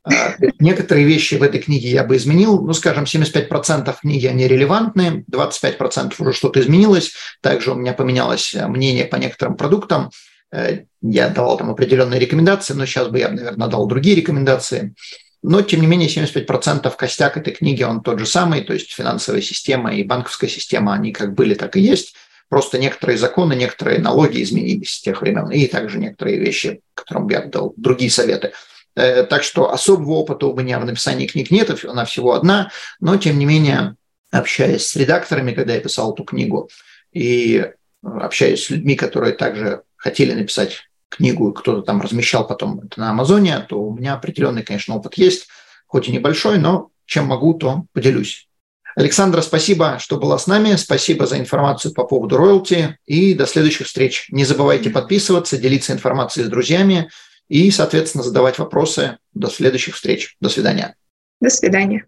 Э, 0.09 0.33
некоторые 0.59 1.05
вещи 1.05 1.35
в 1.35 1.43
этой 1.43 1.61
книге 1.61 1.89
я 1.89 2.03
бы 2.03 2.17
изменил. 2.17 2.61
Ну, 2.61 2.73
скажем, 2.73 3.05
75% 3.05 3.95
книги, 4.01 4.27
они 4.27 4.47
релевантны, 4.47 5.23
25% 5.31 6.13
уже 6.19 6.33
что-то 6.33 6.59
изменилось. 6.59 7.13
Также 7.41 7.71
у 7.71 7.75
меня 7.75 7.93
поменялось 7.93 8.53
мнение 8.53 9.05
по 9.05 9.15
некоторым 9.15 9.55
продуктам. 9.55 10.11
э, 10.51 10.83
я 11.01 11.29
давал 11.29 11.57
там 11.57 11.69
определенные 11.69 12.19
рекомендации, 12.19 12.73
но 12.73 12.85
сейчас 12.85 13.07
бы 13.07 13.19
я, 13.19 13.29
наверное, 13.29 13.67
дал 13.67 13.87
другие 13.87 14.15
рекомендации. 14.15 14.93
Но, 15.41 15.61
тем 15.61 15.81
не 15.81 15.87
менее, 15.87 16.09
75% 16.09 16.93
костяк 16.95 17.37
этой 17.37 17.53
книги, 17.53 17.83
он 17.83 18.01
тот 18.01 18.19
же 18.19 18.25
самый, 18.25 18.61
то 18.61 18.73
есть 18.73 18.91
финансовая 18.91 19.41
система 19.41 19.95
и 19.95 20.03
банковская 20.03 20.49
система, 20.49 20.93
они 20.93 21.13
как 21.13 21.33
были, 21.33 21.53
так 21.53 21.77
и 21.77 21.81
есть. 21.81 22.13
Просто 22.49 22.77
некоторые 22.77 23.17
законы, 23.17 23.53
некоторые 23.53 23.99
налоги 23.99 24.41
изменились 24.41 24.95
с 24.95 25.01
тех 25.01 25.21
времен, 25.21 25.49
и 25.51 25.67
также 25.67 25.99
некоторые 25.99 26.39
вещи, 26.39 26.81
которым 26.93 27.29
я 27.29 27.41
дал 27.41 27.73
другие 27.77 28.11
советы. 28.11 28.53
Э, 28.95 29.23
так 29.23 29.43
что 29.43 29.71
особого 29.71 30.13
опыта 30.13 30.47
у 30.47 30.55
меня 30.55 30.79
в 30.79 30.85
написании 30.85 31.27
книг 31.27 31.51
нет, 31.51 31.85
она 31.85 32.05
всего 32.05 32.33
одна, 32.33 32.71
но, 32.99 33.17
тем 33.17 33.39
не 33.39 33.45
менее, 33.45 33.95
общаясь 34.31 34.87
с 34.87 34.95
редакторами, 34.95 35.53
когда 35.53 35.75
я 35.75 35.79
писал 35.79 36.13
эту 36.13 36.23
книгу, 36.23 36.69
и 37.13 37.65
общаясь 38.01 38.65
с 38.65 38.69
людьми, 38.69 38.95
которые 38.95 39.33
также 39.33 39.83
хотели 39.95 40.33
написать 40.33 40.88
книгу, 41.09 41.51
кто-то 41.53 41.81
там 41.81 42.01
размещал 42.01 42.47
потом 42.47 42.81
это 42.81 42.99
на 42.99 43.09
Амазоне, 43.11 43.59
то 43.67 43.81
у 43.81 43.95
меня 43.95 44.13
определенный, 44.13 44.63
конечно, 44.63 44.95
опыт 44.95 45.15
есть, 45.15 45.47
хоть 45.87 46.07
и 46.07 46.11
небольшой, 46.11 46.59
но 46.59 46.89
чем 47.05 47.25
могу, 47.25 47.55
то 47.55 47.85
поделюсь. 47.93 48.47
Александра, 48.95 49.41
спасибо, 49.41 49.97
что 49.99 50.17
была 50.17 50.37
с 50.37 50.47
нами. 50.47 50.75
Спасибо 50.75 51.25
за 51.25 51.39
информацию 51.39 51.93
по 51.93 52.03
поводу 52.03 52.37
роялти. 52.37 52.97
И 53.05 53.33
до 53.33 53.45
следующих 53.45 53.87
встреч. 53.87 54.27
Не 54.29 54.45
забывайте 54.45 54.89
подписываться, 54.89 55.57
делиться 55.57 55.93
информацией 55.93 56.45
с 56.45 56.49
друзьями 56.49 57.09
и, 57.47 57.71
соответственно, 57.71 58.23
задавать 58.23 58.59
вопросы. 58.59 59.17
До 59.33 59.49
следующих 59.49 59.95
встреч. 59.95 60.35
До 60.41 60.49
свидания. 60.49 60.95
До 61.39 61.49
свидания. 61.49 62.07